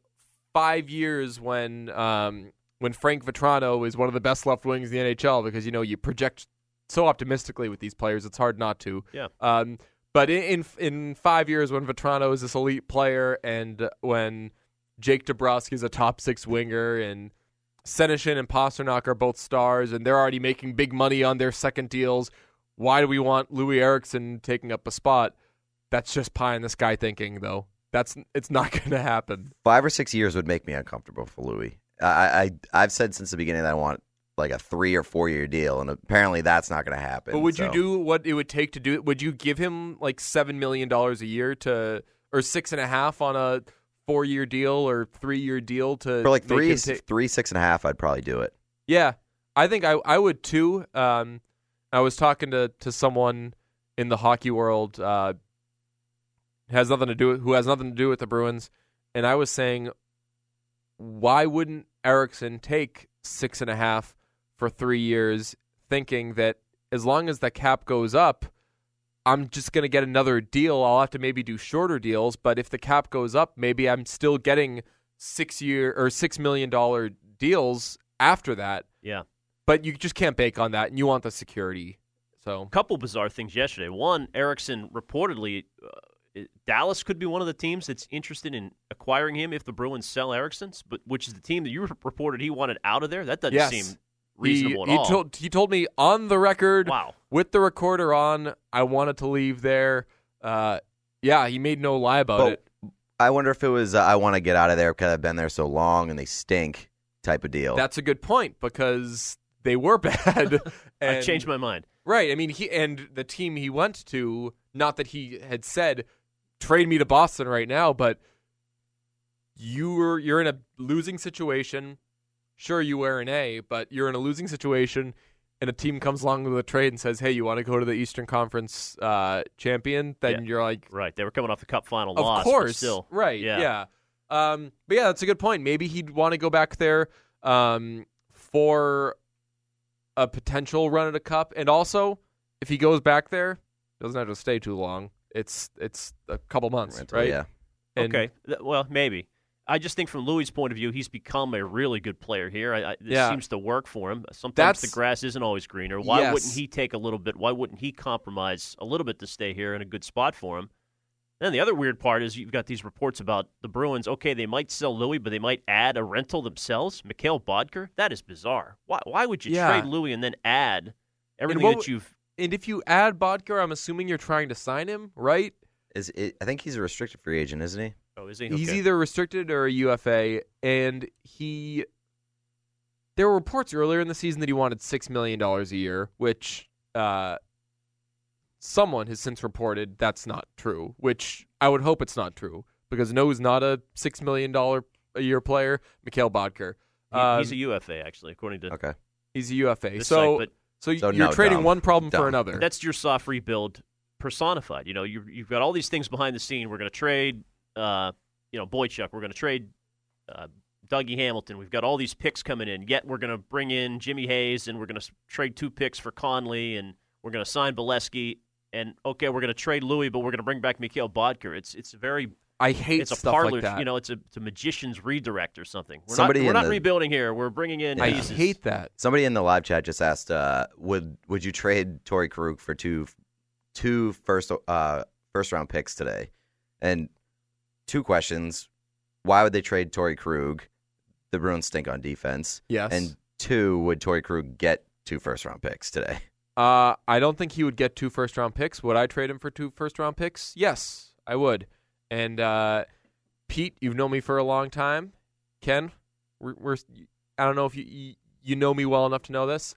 [0.53, 4.97] five years when um, when Frank Vatrano is one of the best left wings in
[4.97, 6.47] the NHL because you know you project
[6.89, 9.03] so optimistically with these players, it's hard not to.
[9.11, 9.27] Yeah.
[9.41, 9.77] Um,
[10.13, 14.51] but in, in in five years, when Vatrano is this elite player, and when
[14.99, 17.31] Jake DeBrusk is a top six winger, and
[17.85, 21.89] Senyshyn and Pastrnak are both stars, and they're already making big money on their second
[21.89, 22.31] deals.
[22.77, 25.35] Why do we want Loui Eriksson taking up a spot?
[25.91, 27.67] That's just pie in the sky thinking, though.
[27.91, 29.51] That's it's not going to happen.
[29.63, 31.75] Five or six years would make me uncomfortable for Loui.
[32.01, 34.01] I, I I've said since the beginning that I want
[34.37, 37.33] like a three or four year deal, and apparently that's not going to happen.
[37.33, 39.05] But would you do what it would take to do it?
[39.05, 42.87] Would you give him like seven million dollars a year to, or six and a
[42.87, 43.61] half on a
[44.07, 47.85] four-year deal or three-year deal to for like three, ta- three, six and a half?
[47.85, 48.53] I'd probably do it.
[48.87, 49.13] Yeah,
[49.55, 50.85] I think I I would too.
[50.93, 51.41] Um,
[51.91, 53.53] I was talking to to someone
[53.97, 54.99] in the hockey world.
[54.99, 55.33] Uh,
[56.69, 58.69] has nothing to do who has nothing to do with the Bruins,
[59.13, 59.91] and I was saying,
[60.97, 64.15] why wouldn't Eriksson take six and a half
[64.57, 65.55] for three years,
[65.89, 66.57] thinking that
[66.91, 68.45] as long as the cap goes up,
[69.25, 70.83] I'm just going to get another deal.
[70.83, 74.05] I'll have to maybe do shorter deals, but if the cap goes up, maybe I'm
[74.05, 74.81] still getting
[75.17, 78.85] six year or six million dollar deals after that.
[79.01, 79.23] Yeah.
[79.65, 81.97] But you just can't bake on that, and you want the security.
[82.43, 83.89] So a couple bizarre things yesterday.
[83.89, 89.35] One, Eriksson reportedly, uh, Dallas could be one of the teams that's interested in acquiring
[89.35, 92.51] him if the Bruins sell Eriksson, but which is the team that you reported he
[92.51, 93.25] wanted out of there.
[93.25, 93.71] That doesn't Yes.
[93.71, 93.97] seem
[94.37, 95.05] reasonable he, at he all.
[95.05, 97.13] told he told me on the record wow.
[97.29, 100.07] with the recorder on, I wanted to leave there.
[100.41, 100.79] Uh,
[101.21, 102.67] yeah, he made no lie about But it.
[103.19, 105.21] I wonder if it was uh, I want to get out of there because I've
[105.21, 106.89] been there so long and they stink
[107.23, 107.75] type of deal.
[107.75, 110.59] That's a good point because they were bad.
[111.01, 111.87] I changed my mind.
[112.05, 112.31] Right.
[112.31, 114.53] I mean, he and the team he went to.
[114.73, 116.05] Not that he had said,
[116.59, 118.19] "Trade me to Boston right now," but
[119.55, 121.97] you were you're in a losing situation.
[122.55, 125.13] Sure, you wear an A, but you're in a losing situation,
[125.61, 127.77] and a team comes along with a trade and says, "Hey, you want to go
[127.79, 130.39] to the Eastern Conference uh, champion?" Then Yeah.
[130.41, 131.15] you're like, Right.
[131.15, 132.43] They were coming off the Cup final "Of loss.
[132.43, 133.07] but course, still.
[133.09, 133.39] right?
[133.39, 133.59] Yeah.
[133.59, 133.85] Yeah,
[134.53, 135.63] Um, but yeah, that's a good point.
[135.63, 137.09] Maybe he'd want to go back there
[137.43, 139.17] um, for
[140.17, 142.19] a potential run at a cup, and also
[142.61, 143.59] if he goes back there,
[143.99, 145.09] doesn't have to stay too long.
[145.31, 147.27] It's it's a couple months, Rental, right?
[147.27, 147.43] Yeah.
[147.97, 148.31] And- okay.
[148.47, 149.27] Th- Well, maybe.
[149.67, 152.73] I just think from Loui's point of view, he's become a really good player here.
[152.73, 153.29] I, I, this Yeah.
[153.29, 154.25] seems to work for him.
[154.31, 155.99] Sometimes That's- the grass isn't always greener.
[155.99, 156.33] Why Yes.
[156.33, 157.35] wouldn't he take a little bit?
[157.35, 160.59] Why wouldn't he compromise a little bit to stay here in a good spot for
[160.59, 160.69] him?
[161.41, 164.07] And the other weird part is you've got these reports about the Bruins.
[164.07, 167.03] Okay, they might sell Loui, but they might add a rental themselves.
[167.03, 167.89] Mikhail Boedker.
[167.97, 168.77] That is bizarre.
[168.85, 168.99] Why?
[169.05, 169.67] Why would you Yeah.
[169.81, 170.93] trade Loui and then add
[171.39, 172.15] everything what that you've?
[172.37, 175.53] And if you add Boedker, I'm assuming you're trying to sign him, right?
[175.95, 177.93] Is it, I think he's a restricted free agent, isn't he?
[178.17, 178.47] Oh, is he?
[178.49, 178.77] He's Okay.
[178.79, 181.85] either restricted or a UFA, and he.
[183.17, 186.09] There were reports earlier in the season that he wanted six million dollars a year,
[186.17, 187.37] which uh,
[188.59, 190.95] someone has since reported that's not true.
[190.97, 194.83] Which I would hope it's not true because no is not a six million dollar
[195.13, 195.81] a year player.
[196.03, 196.73] Mikhail Boedker,
[197.13, 198.93] He- um, he's a UFA actually, according to Okay.
[199.33, 200.03] he's a UFA.
[200.03, 200.49] so, site, but
[200.81, 201.63] so, So you're no, trading dumb.
[201.65, 202.57] one problem for another.
[202.59, 203.81] That's your soft rebuild
[204.19, 204.87] personified.
[204.87, 206.69] You know, you, you've got all these things behind the scene.
[206.69, 207.43] We're going to trade,
[207.75, 208.11] uh,
[208.51, 209.09] you know, Boychuk.
[209.11, 209.69] We're going to trade
[210.33, 210.47] uh,
[210.87, 211.57] Dougie Hamilton.
[211.57, 212.87] We've got all these picks coming in.
[212.87, 215.99] Yet we're going to bring in Jimmy Hayes, and we're going to trade two picks
[215.99, 218.37] for Connolly, and we're going to sign Beleskey.
[218.73, 221.55] And okay, we're going to trade Loui, but we're going to bring back Mikhail Boedker.
[221.57, 223.79] It's it's very I hate it's a stuff parlor, like that.
[223.79, 226.01] you know, it's a, it's a magician's redirect or something.
[226.07, 227.33] We're Somebody not, we're not the- rebuilding here.
[227.33, 228.35] We're bringing in I pieces.
[228.37, 228.91] hate that.
[228.97, 232.75] Somebody in the live chat just asked, uh, would would you trade Torey Krug for
[232.75, 233.07] two
[233.73, 236.31] two first uh, first round picks today?
[236.81, 237.09] And
[237.87, 238.69] two questions:
[239.23, 240.63] Why would they trade Torey Krug?
[241.31, 242.61] The Bruins stink on defense.
[242.69, 242.91] Yes.
[242.91, 246.19] And two, would Torey Krug get two first round picks today?
[246.57, 248.81] Uh, I don't think he would get two first round picks.
[248.81, 250.53] Would I trade him for two first round picks?
[250.55, 251.67] Yes, I would.
[252.09, 252.85] And uh,
[253.49, 255.11] Pete, you've known me for a long time.
[255.61, 255.91] Ken,
[256.39, 256.77] we're, we're
[257.37, 259.75] I don't know if you, you you know me well enough to know this.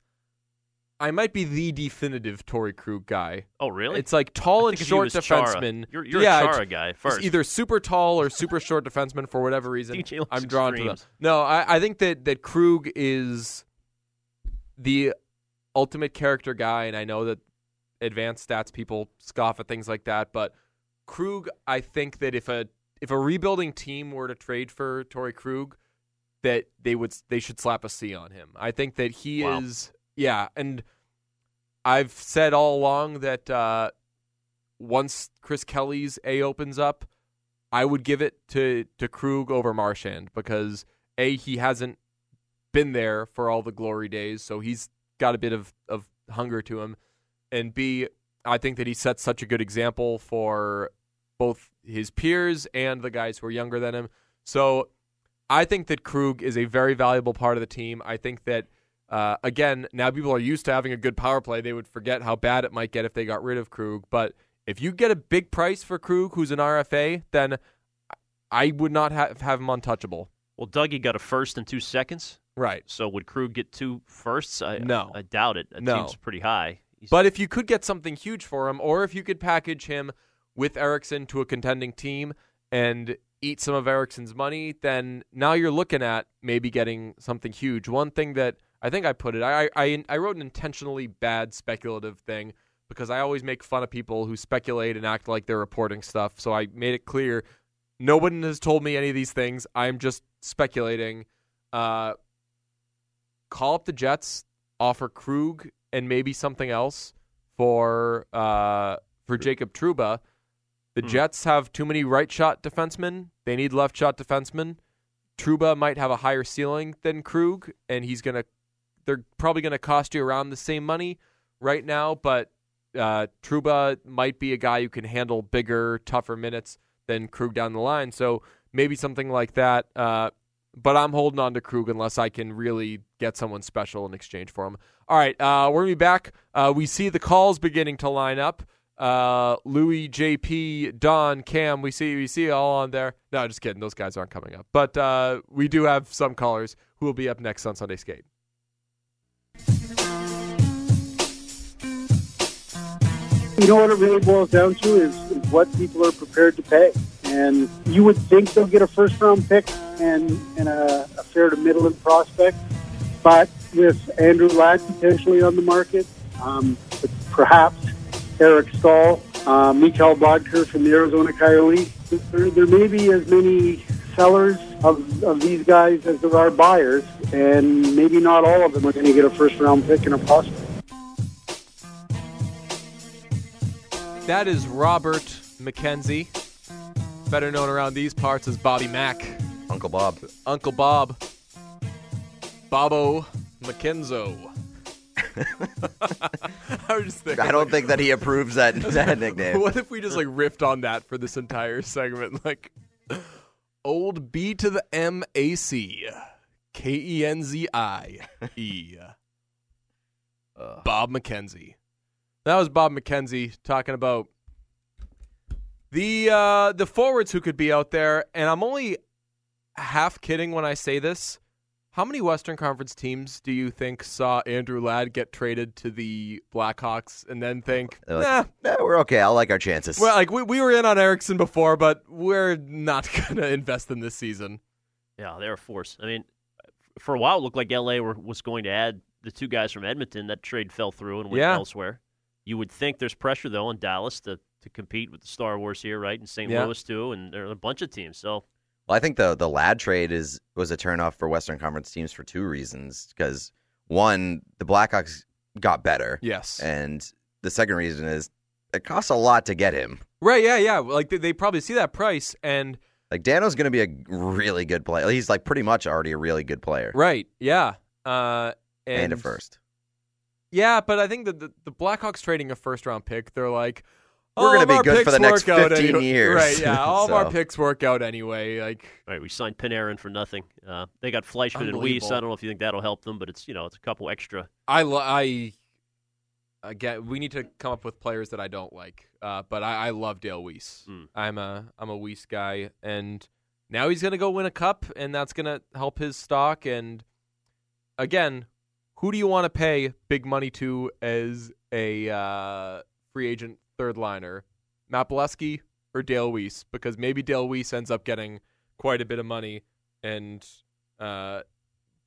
[1.01, 3.45] I might be the definitive Torey Krug guy.
[3.61, 4.01] Oh, really?
[4.01, 5.85] It's like tall and think of you short defenseman.
[5.93, 7.23] You're, you're yeah, a Chara guy it's first.
[7.23, 9.97] either super tall or super short defenseman for whatever reason.
[10.03, 10.97] DJ I'm drawn to them.
[11.21, 13.65] No, I, I think that that Krug is
[14.77, 15.15] the
[15.77, 17.39] ultimate character guy, and I know that
[18.01, 20.53] advanced stats people scoff at things like that, but
[21.07, 22.67] Krug, I think that if a
[23.01, 25.77] if a rebuilding team were to trade for Torey Krug,
[26.43, 28.51] that they would they should slap a C on him.
[28.57, 29.61] I think that he Wow.
[29.61, 30.83] is yeah, and
[31.85, 33.93] I've said all along that uh,
[34.81, 37.05] once Chris Kelly's A opens up,
[37.71, 40.85] I would give it to to Krug over Marchand because
[41.17, 41.99] a he hasn't
[42.73, 46.63] been there for all the glory days, so he's got a bit of of hunger
[46.63, 46.97] to him,
[47.53, 48.09] and b
[48.45, 50.91] I think that he sets such a good example for
[51.39, 54.09] both his peers and the guys who are younger than him.
[54.45, 54.89] So
[55.49, 58.03] I think that Krug is a very valuable part of the team.
[58.05, 58.67] I think that
[59.09, 61.61] uh, again, now people are used to having a good power play.
[61.61, 64.05] They would forget how bad it might get if they got rid of Krug.
[64.11, 64.35] But
[64.67, 67.59] if you get a big price for Krug, who's an RFA, then
[68.51, 70.31] I would not have, have him untouchable.
[70.57, 72.39] well, Dougie got a first and two seconds.
[72.57, 72.83] Right.
[72.87, 74.61] So would Krug get two firsts?
[74.63, 75.13] I, No.
[75.15, 75.69] I, doubt it.
[75.71, 75.97] That No.
[75.99, 76.81] seems pretty high.
[76.99, 79.87] He's- But if you could get something huge for him, or if you could package
[79.87, 80.11] him
[80.57, 82.35] with Eriksson to a contending team
[82.73, 87.87] and eat some of Eriksson's money, then now you're looking at maybe getting something huge.
[87.89, 91.53] One thing that I think I put it, I I, I wrote an intentionally bad
[91.55, 92.53] speculative thing
[92.89, 96.41] because I always make fun of people who speculate and act like they're reporting stuff.
[96.41, 97.45] So I made it clear
[98.01, 99.67] no one has told me any of these things.
[99.75, 101.27] I'm just speculating.
[101.73, 102.15] Uh,
[103.51, 104.45] call up the Jets,
[104.79, 107.15] offer Krug and maybe something else
[107.57, 110.21] for uh, for Jacob Trouba.
[110.95, 111.09] The Hmm.
[111.09, 113.31] Jets have too many right shot defensemen.
[113.45, 114.77] They need left shot defensemen.
[115.37, 118.45] Trouba might have a higher ceiling than Krug, and he's gonna.
[119.09, 121.19] They're probably gonna cost you around the same money
[121.63, 122.51] right now, but
[122.95, 127.73] uh, Trouba might be a guy who can handle bigger, tougher minutes than Krug down
[127.73, 128.13] the line.
[128.13, 129.87] So maybe something like that.
[129.97, 130.29] Uh,
[130.77, 134.51] but I'm holding on to Krug unless I can really get someone special in exchange
[134.51, 134.77] for him.
[135.09, 136.35] All right, uh, we're gonna be back.
[136.53, 138.63] Uh, we see the calls beginning to line up.
[138.99, 141.81] Uh, Louis, JP, Don, Cam.
[141.81, 143.15] We see we see all on there.
[143.33, 143.81] No, just kidding.
[143.81, 144.67] Those guys aren't coming up.
[144.71, 148.27] But uh, we do have some callers who will be up next on Sunday Skate.
[153.59, 156.63] You know what it really boils down to is, is what people are prepared to
[156.63, 156.93] pay.
[157.25, 159.69] And you would think they'll get a first round pick
[160.01, 162.57] and, and a, a fair to middling prospect.
[163.23, 166.07] But with Andrew Ladd potentially on the market,
[166.41, 166.79] um,
[167.33, 167.85] perhaps
[168.39, 171.91] Eric Staal, uh, Mikael Boedker from the Arizona Coyotes,
[172.31, 177.05] there, there may be as many sellers of, of these guys as there are buyers,
[177.33, 180.15] and maybe not all of them are going to get a first round pick and
[180.15, 180.65] a prospect.
[184.27, 185.25] That is Robert
[185.61, 186.29] McKenzie,
[187.31, 189.25] better known around these parts as Bobby Mack,
[189.71, 190.19] Uncle Bob.
[190.47, 191.17] Uncle Bob,
[192.71, 193.27] Bobo
[193.63, 194.37] McKenzo.
[196.89, 197.45] I was just thinking.
[197.45, 199.61] I don't think that he approves that, that nickname.
[199.61, 202.45] What if we just like riffed on that for this entire segment?
[202.45, 202.71] Like,
[203.85, 206.09] old B to the M A C,
[206.73, 208.19] K E N Z I
[208.57, 208.97] E.
[210.85, 211.75] Bob McKenzie.
[212.45, 214.29] That was Bob McKenzie talking about
[215.91, 218.99] the uh, the forwards who could be out there, and I'm only
[219.77, 221.39] half kidding when I say this.
[221.99, 226.41] How many Western Conference teams do you think saw Andrew Ladd get traded to the
[226.55, 229.21] Blackhawks and then think, uh, They're nah, like, "Nah, we're okay.
[229.21, 229.99] I like our chances.
[229.99, 233.99] well, like we, we were in on Eriksson before, but we're not gonna invest in
[233.99, 234.61] this season.
[235.19, 235.97] Yeah, they're a force.
[236.01, 236.23] I mean,
[237.01, 239.73] for a while, it looked like LA were, was going to add the two guys
[239.73, 240.29] from Edmonton.
[240.29, 241.55] That trade fell through and went Yeah.
[241.55, 241.99] elsewhere.
[242.45, 245.83] You would think there's pressure though on Dallas to to compete with the Star Wars
[245.83, 246.21] here, right?
[246.21, 246.49] And St.
[246.49, 246.65] Yeah.
[246.65, 248.19] Louis too, and there are a bunch of teams.
[248.19, 248.45] So
[248.89, 252.13] Well, I think the the Ladd trade is was a turnoff for Western Conference teams
[252.13, 253.13] for two reasons.
[253.17, 253.53] Because
[253.89, 255.25] one, the Blackhawks
[255.61, 256.61] got better, Yes.
[256.61, 257.11] and
[257.43, 258.31] the second reason is
[258.75, 259.99] it costs a lot to get him.
[260.21, 260.43] right.
[260.43, 260.57] Yeah.
[260.57, 260.79] Yeah.
[260.79, 262.77] Like they, they probably see that price and
[263.11, 265.09] Like Dano's going to be a really good player.
[265.09, 267.27] He's like pretty much already a really good player, right.
[267.41, 267.75] Yeah.
[268.05, 268.53] Uh,
[268.87, 269.59] and, and a first.
[270.51, 273.83] Yeah, but I think that the, the Blackhawks trading a first round pick, they're like,
[274.41, 276.05] We're gonna of be our good for the picks next work 15 anyway.
[276.05, 276.35] years.
[276.37, 276.59] Right.
[276.61, 276.79] Yeah.
[276.79, 278.61] All of our picks work out anyway.
[278.61, 280.45] Like, all right, we signed Panarin for nothing.
[280.67, 282.05] Uh, they got Fleischmann and Weise.
[282.07, 283.81] I don't know if you think that'll help them, but it's you know it's a
[283.81, 284.49] couple extra.
[284.67, 285.53] I, lo- I,
[286.63, 289.09] again, we need to come up with players that I don't like.
[289.23, 290.87] Uh, but I, I love Dale Weise.
[290.89, 291.09] Mm.
[291.15, 292.71] I'm a, I'm a Weise guy.
[292.83, 293.27] And
[293.71, 296.67] now he's going to go win a cup, and that's going to help his stock.
[296.67, 297.03] And
[297.97, 298.47] again,
[298.99, 303.97] Who do you want to pay big money to as a uh, free agent third
[303.97, 304.45] liner?
[304.91, 305.61] Matt Beleskey
[305.95, 306.65] or Dale Weise?
[306.73, 308.41] Because maybe Dale Weise ends up getting
[308.79, 309.63] quite a bit of money,
[310.03, 310.47] and
[311.01, 311.41] uh,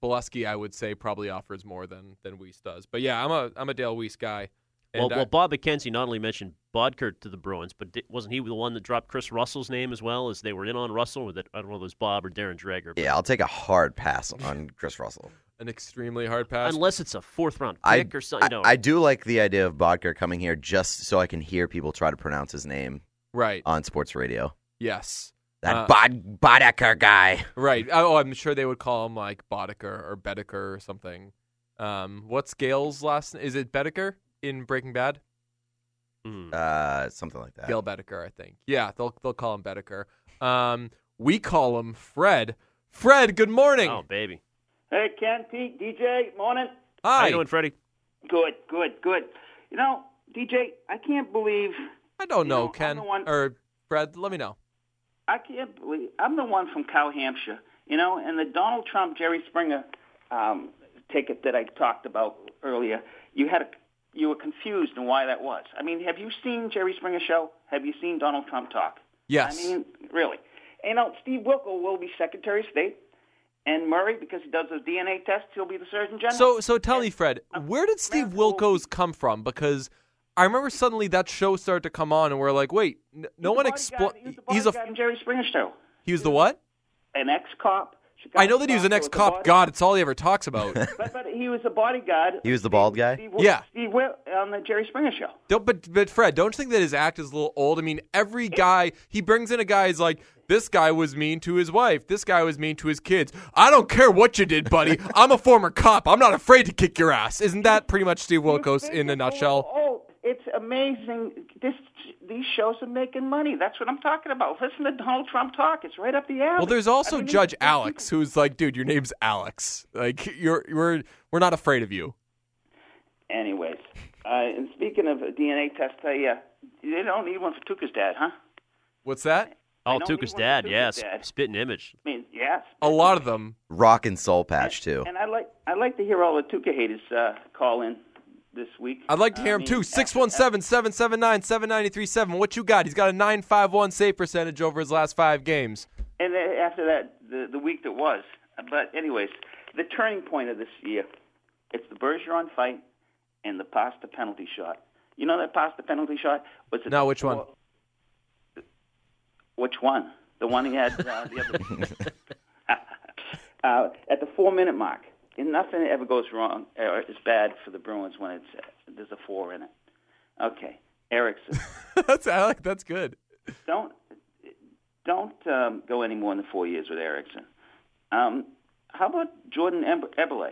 [0.03, 2.85] Beleskey, I would say, probably offers more than than Weise does.
[2.85, 4.49] But yeah, I'm a I'm a Dale Weise guy.
[4.93, 8.03] Well, And I- well, Bob McKenzie not only mentioned Boedker to the Bruins, but di-
[8.09, 10.75] wasn't he the one that dropped Kris Russell's name as well as they were in
[10.75, 11.23] on Russell?
[11.23, 12.93] Or that I don't know if it was Bob or Darren Dreger.
[12.95, 15.31] but- Yeah, I'll take a hard pass on Kris Russell.
[15.61, 16.73] An extremely hard pass.
[16.73, 18.51] Unless it's a fourth round I, pick or something.
[18.51, 21.39] I, No, I do like the idea of Boedker coming here just so I can
[21.39, 23.61] hear people try to pronounce his name right.
[23.63, 24.55] on sports radio.
[24.79, 25.33] Yes.
[25.61, 27.45] That Uh, Bod Boedker guy.
[27.55, 27.87] Right.
[27.91, 31.31] Oh, I'm sure they would call him like Boddicker or Bedecker or something.
[31.77, 33.35] Um, what's Gail's last?
[33.35, 35.19] Is it Bedecker in Breaking Bad?
[36.25, 36.51] Mm.
[36.51, 37.67] Uh, something like that.
[37.67, 38.55] Gail Bedecker, I think.
[38.65, 40.05] Yeah, they'll they'll call him Bedecker.
[40.39, 42.55] Um, we call him Fred.
[42.89, 43.89] Fred, good morning.
[43.89, 44.41] oh, baby.
[44.91, 46.67] Hey, Ken, Pete, DJ, morning.
[47.01, 47.71] How you doing, Freddie?
[48.27, 49.23] Good, good, good.
[49.69, 50.01] You know,
[50.35, 51.69] DJ, I can't believe,
[52.19, 53.55] I don't know, know, Ken one- or
[53.87, 54.17] Fred.
[54.17, 54.57] Let me know.
[55.29, 59.17] I can't believe, I'm the one from Cow Hampshire, you know, and the Donald Trump,
[59.17, 59.85] Jerry Springer
[60.29, 60.71] um,
[61.09, 63.01] ticket that I talked about earlier,
[63.33, 63.67] you had a,
[64.13, 65.63] you were confused on why that was.
[65.79, 67.51] I mean, have you seen Jerry Springer show?
[67.67, 68.99] Have you seen Donald Trump talk?
[69.29, 69.57] Yes.
[69.57, 70.35] I mean, really.
[70.83, 72.97] You know, Steve Wilkos will be Secretary of State,
[73.65, 76.37] and Murray, because he does the DNA tests, he'll be the Surgeon General.
[76.37, 79.43] So so tell me, Fred, where did Steve Wilkos come from?
[79.43, 79.89] Because
[80.37, 82.99] I remember suddenly that show started to come on, and we're like, wait,
[83.37, 84.13] no one explained.
[84.15, 84.39] explained.
[84.49, 85.73] He He's a Jerry Springer show.
[86.03, 86.61] he was the what?
[87.13, 87.27] An
[88.25, 88.41] ex-cop.
[88.41, 89.05] I know that he was an Chicago
[89.37, 89.43] ex-cop.
[89.43, 90.73] the God, it's all he ever talks about.
[90.97, 92.35] But, but he was a bodyguard.
[92.43, 93.15] He was the bald guy?
[93.15, 93.61] Steve, Wil- Yeah.
[93.73, 95.31] He Wil- on the Jerry Springer show.
[95.47, 97.79] Don't, but but Fred, don't you think that his act is a little old?
[97.79, 101.39] I mean, every guy he brings in a guy is like, this guy was mean
[101.41, 102.07] to his wife.
[102.07, 103.31] This guy was mean to his kids.
[103.53, 104.99] I don't care what you did, buddy.
[105.15, 106.07] I'm a former cop.
[106.07, 107.41] I'm not afraid to kick your ass.
[107.41, 109.69] Isn't that pretty much Steve Wilkos in a nutshell?
[109.73, 111.31] Oh, it's amazing.
[111.61, 111.73] This
[112.31, 113.55] these shows are making money.
[113.59, 114.61] That's what I'm talking about.
[114.61, 115.81] Listen to Donald Trump talk.
[115.83, 116.59] It's right up the alley.
[116.59, 119.85] Well, there's I also mean, Judge these- these Alex, who's like, dude, your name's Alex.
[119.93, 122.13] Like, you're we're we're not afraid of you.
[123.29, 123.77] Anyways,
[124.25, 126.35] uh, and speaking of a DNA test, I, uh,
[126.81, 128.31] they don't need one for Tuukka's dad, huh?
[129.03, 129.57] What's that?
[129.85, 131.01] Oh, don't Tuukka's need one for dad, Tuukka's yes.
[131.01, 131.25] dad.
[131.25, 131.95] Spitting image.
[132.05, 132.63] I mean, yes.
[132.81, 133.55] A lot of them.
[133.69, 135.03] Rock and soul patch too.
[135.07, 137.97] And I like I like to hear all the Tuukka haters uh, call in
[138.53, 138.99] this week.
[139.09, 139.79] I'd like to hear I him mean, too.
[139.79, 142.37] after- 617 779 7937.
[142.37, 142.85] What you got?
[142.85, 145.87] He's got a 951 save percentage over his last five games.
[146.19, 148.23] And after that, the the week that was.
[148.69, 149.29] But anyways,
[149.75, 151.03] the turning point of this year,
[151.73, 152.79] it's the Bergeron fight
[153.43, 154.77] and the Pasta penalty shot.
[155.17, 157.39] You know that Pasta penalty shot was it No, which one?
[159.55, 160.11] Which one?
[160.39, 161.95] The one he had uh, the other
[163.63, 165.01] uh, at the four minute mark.
[165.37, 168.61] And nothing ever goes wrong or is bad for the Bruins when it's uh,
[168.95, 169.69] there's a four in it.
[170.41, 170.79] Okay,
[171.11, 171.59] Eriksson.
[172.07, 173.15] that's I like that's good.
[173.65, 173.93] don't
[175.05, 177.45] don't um, go any more than four years with Eriksson.
[178.11, 178.45] Um,
[178.89, 180.51] how about Jordan Eberle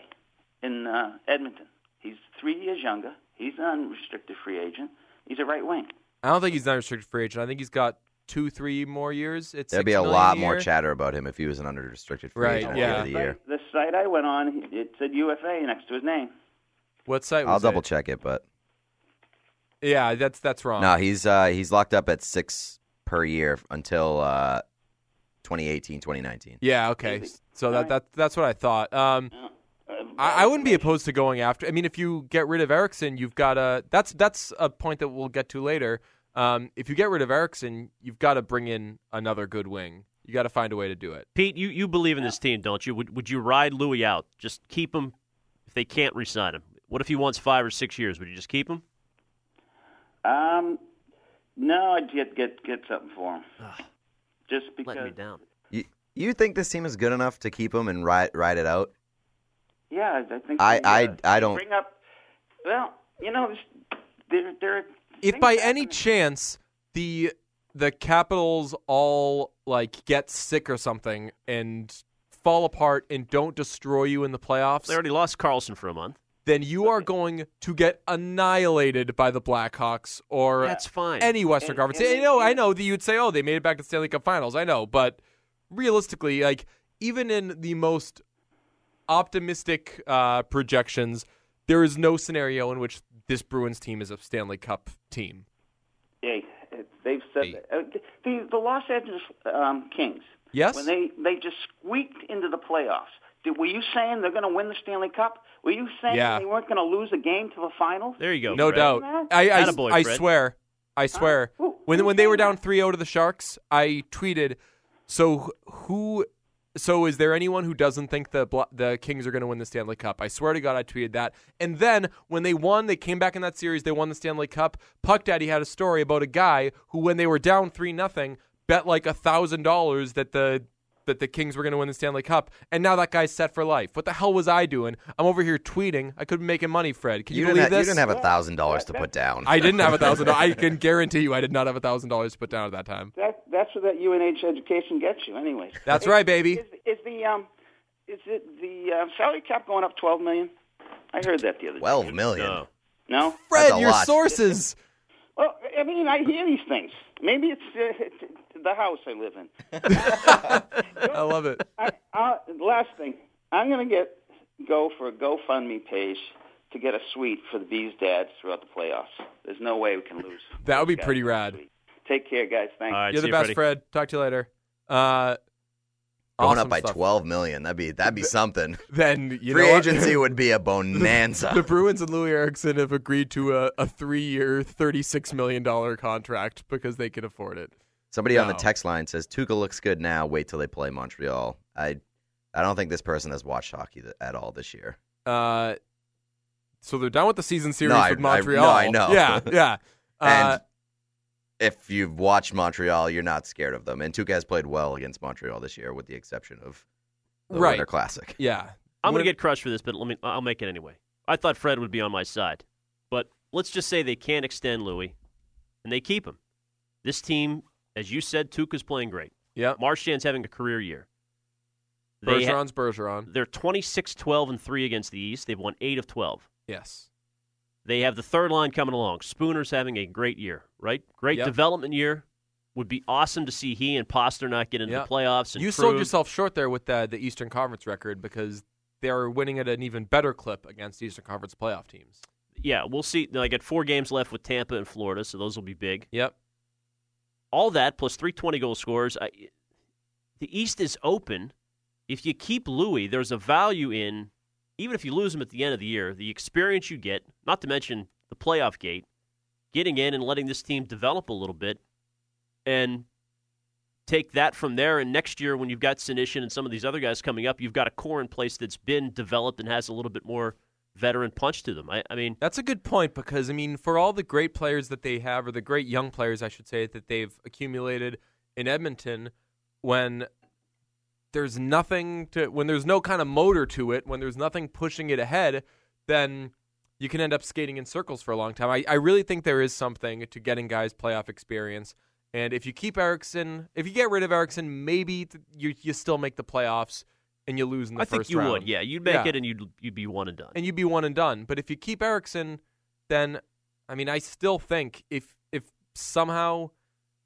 [0.63, 1.65] in uh, Edmonton?
[1.99, 3.11] He's three years younger.
[3.35, 4.91] He's an unrestricted free agent.
[5.27, 5.87] He's a right wing.
[6.23, 7.43] I don't think he's an unrestricted free agent.
[7.43, 7.97] I think he's got
[8.29, 9.53] two, three more years.
[9.53, 12.45] It's There'd be a lot more chatter about him if he was an unrestricted free
[12.45, 12.87] Right, agent at yeah.
[12.87, 13.37] the end of the year.
[13.47, 16.29] The site I went on, it said UFA next to his name.
[17.05, 17.45] What site?
[17.47, 17.85] I'll double it?
[17.85, 18.45] check it, but
[19.81, 20.81] Yeah, that's that's wrong.
[20.81, 24.61] no, he's uh, he's locked up at six per year until uh,
[25.43, 26.57] 2018, 2019.
[26.61, 27.19] Yeah, okay.
[27.19, 27.29] Maybe.
[27.53, 27.89] So that, Alright.
[27.89, 28.93] that that's what I thought.
[28.93, 29.31] Um,
[30.19, 31.65] I, I wouldn't be opposed to going after.
[31.65, 33.83] I mean, if you get rid of Eriksson, you've got a.
[33.89, 36.01] That's that's a point that we'll get to later.
[36.35, 40.05] Um, if you get rid of Eriksson, you've got to bring in another good wing.
[40.25, 41.27] You got to find a way to do it.
[41.33, 42.93] Pete, you, you believe in this team, don't you?
[42.93, 44.27] Would would you ride Loui out?
[44.37, 45.13] Just keep him
[45.67, 46.61] if they can't re-sign him.
[46.87, 48.19] What if he wants five or six years?
[48.19, 48.83] Would you just keep him?
[50.23, 50.77] Um,
[51.57, 53.43] no, I'd get get get something for him.
[54.49, 54.95] Just because.
[54.95, 55.39] Let me down.
[55.71, 55.83] You,
[56.15, 58.91] you think this team is good enough to keep him and ride ride it out?
[59.89, 60.61] Yeah, I think.
[60.61, 61.93] I- they, I- uh, I don't- Bring up.
[62.65, 63.51] Well, you know,
[64.29, 64.85] there there.
[65.21, 66.57] If by any chance
[66.93, 67.33] the
[67.75, 71.93] the Capitals all like get sick or something and
[72.31, 75.93] fall apart and don't destroy you in the playoffs, They already lost Carlson for a
[75.93, 76.17] month.
[76.45, 81.21] then you are going to get annihilated by the Blackhawks or That's fine.
[81.21, 81.99] any Western And- Conference.
[81.99, 83.87] and- I know, I know that you'd say, "Oh, they made it back to the
[83.87, 85.19] Stanley Cup Finals." I know, but
[85.69, 86.65] realistically, like
[86.99, 88.21] even in the most
[89.07, 91.25] optimistic uh, projections,
[91.69, 95.45] there is no scenario in which this Bruins team is a Stanley Cup team.
[96.21, 96.39] Yeah,
[97.05, 97.51] they've said Hey.
[97.53, 97.65] that.
[97.71, 97.83] Uh,
[98.25, 100.23] the the Los Angeles um, Kings.
[100.51, 100.75] Yes?
[100.75, 103.13] When they they just squeaked into the playoffs,
[103.43, 105.45] Did, were you saying they're going to win the Stanley Cup?
[105.63, 106.39] Were you saying Yeah.
[106.39, 108.15] they weren't going to lose a game to the finals?
[108.19, 108.55] There you go.
[108.55, 108.77] No Fred.
[108.77, 109.03] doubt.
[109.31, 110.57] I I, Attaboy, I swear.
[110.97, 111.51] I swear.
[111.57, 114.55] Who- When when they were down 3-0 to the Sharks, I tweeted,
[115.05, 116.25] "So who
[116.79, 119.65] so is there anyone who doesn't think the the Kings are going to win the
[119.65, 121.33] Stanley Cup?" I swear to God I tweeted that.
[121.59, 124.47] And then when they won, they came back in that series, they won the Stanley
[124.47, 124.77] Cup.
[125.01, 128.37] Puck Daddy had a story about a guy who when they were down 3 nothing
[128.67, 130.63] bet like a $1000 that the
[131.09, 133.53] that the Kings were going to win the Stanley Cup, and now that guy's set
[133.53, 133.95] for life.
[133.95, 134.95] What the hell was I doing?
[135.17, 136.13] I'm over here tweeting.
[136.17, 137.25] I could be making money, Fred.
[137.25, 139.43] Can you, You, didn't, believe have, you didn't have a thousand dollars to put down.
[139.47, 140.27] I didn't have a thousand.
[140.27, 140.41] dollars.
[140.51, 142.71] I can guarantee you, I did not have a thousand dollars to put down at
[142.71, 143.11] that time.
[143.17, 145.73] That, that's what that UNH education gets you, anyways.
[145.85, 146.53] That's Is- right, baby.
[146.53, 147.47] Is, is the um,
[148.07, 150.49] is it the uh, salary cap going up twelve million?
[151.13, 151.79] I heard that the other day.
[151.79, 152.45] Twelve million.
[152.47, 152.67] No.
[153.09, 153.35] No.
[153.49, 154.05] Fred, a your lot.
[154.05, 154.75] sources.
[155.35, 156.91] Well, I mean, I hear these things.
[157.21, 158.33] Maybe it's, uh, it's
[158.63, 159.49] the house I live in.
[161.13, 161.61] I love it.
[161.77, 163.15] I, uh, last thing,
[163.51, 164.11] I'm going to get
[164.67, 166.17] go for a GoFundMe page
[166.73, 169.05] to get a suite for the Bees' dads throughout the playoffs.
[169.45, 170.41] There's no way we can lose.
[170.65, 171.57] That would be pretty rad.
[172.07, 172.69] Take care, guys.
[172.77, 172.93] Thanks.
[172.93, 173.53] All right, You're the best, Freddie.
[173.55, 173.81] Fred.
[173.91, 174.49] Talk to you later.
[174.87, 175.37] Uh,
[176.39, 176.93] Going awesome up by stuff.
[176.93, 177.63] twelve million.
[177.63, 178.77] That'd be that'd be something.
[178.89, 181.51] Then you Free know agency would be a bonanza.
[181.53, 186.63] the Bruins and Loui Eriksson have agreed to a, a three-year, thirty-six million dollar contract
[186.69, 187.73] because they can afford it.
[188.11, 190.25] Somebody on the text line says Tuukka looks good now.
[190.25, 191.57] Wait till they play Montreal.
[191.75, 191.99] I,
[192.53, 194.97] I don't think this person has watched hockey th- at all this year.
[195.25, 195.75] Uh,
[196.81, 198.63] so they're done with the season series I- with I- Montreal.
[198.65, 199.11] no, I know.
[199.11, 199.77] Yeah, yeah.
[200.21, 200.61] Uh, And
[201.61, 204.01] if you've watched Montreal, you're not scared of them.
[204.01, 206.85] And Tuukka has played well against Montreal this year, with the exception of
[207.49, 207.71] the Right.
[207.71, 208.35] Winter Classic.
[208.37, 208.71] yeah.
[209.03, 210.17] I'm going to get crushed for this, but let me.
[210.21, 210.95] I'll make it anyway.
[211.25, 212.65] I thought Fred would be on my side,
[213.09, 215.13] but let's just say they can't extend Loui,
[215.85, 216.37] and they keep him.
[217.05, 217.63] This team,
[217.95, 219.31] as you said, Tuukka's playing great.
[219.55, 219.73] Yeah.
[219.79, 221.07] Marchand's having a career year.
[222.21, 223.33] They ha- Bergeron's Bergeron.
[223.33, 225.47] they're 26, 12, and three against the East.
[225.47, 226.47] They've won eight of 12.
[226.67, 227.09] Yes.
[227.85, 229.19] They have the third line coming along.
[229.19, 231.01] Spooner's having a great year, right?
[231.15, 231.45] Great Yep.
[231.47, 232.25] development year.
[232.75, 235.07] Would be awesome to see he and Pastrnak get into Yep.
[235.07, 235.55] the playoffs.
[235.55, 238.63] And You sold yourself short there with the the Eastern Conference record because
[239.01, 242.21] they're winning at an even better clip against Eastern Conference playoff teams.
[242.61, 243.27] Yeah, we'll see.
[243.35, 246.07] I got four games left with Tampa and Florida, so those will be big.
[246.11, 246.35] Yep.
[247.51, 249.17] All that plus 320 goal scorers.
[249.19, 249.29] I,
[250.39, 251.53] the East is open.
[252.07, 254.31] If you keep Loui, there's a value in,
[254.77, 257.23] even if you lose him at the end of the year, the experience you get,
[257.45, 259.05] not to mention the playoff gate,
[259.73, 261.79] getting in and letting this team develop a little bit,
[262.65, 263.05] and
[264.07, 264.99] take that from there.
[264.99, 267.61] And next year, when you've got Senyshyn and some of these other guys coming up,
[267.61, 270.55] you've got a core in place that's been developed and has a little bit more
[270.99, 271.89] veteran punch to them.
[271.89, 274.89] I, I mean, That's a good point because I mean, for all the great players
[274.89, 278.17] that they have, or the great young players, I should say, that they've accumulated
[278.55, 279.29] in Edmonton,
[279.81, 280.25] when
[281.31, 285.09] there's nothing to, when there's no kind of motor to it, when there's nothing pushing
[285.09, 285.63] it ahead,
[286.07, 286.51] then
[286.99, 288.69] you can end up skating in circles for a long time.
[288.69, 291.95] I, I really think there is something to getting guys playoff experience.
[292.33, 295.27] And if you keep Eriksson, if you get rid of Eriksson, maybe
[295.57, 297.03] you you still make the playoffs
[297.49, 298.51] and you lose in the I first think you round.
[298.51, 298.63] would.
[298.67, 299.27] Yeah, you'd make Yeah.
[299.27, 300.51] it and you'd you'd be one and done.
[300.55, 301.43] and you'd be one and done.
[301.45, 302.59] But if you keep Eriksson,
[303.09, 303.41] then
[303.89, 305.63] I mean, I still think if if
[305.95, 306.69] somehow,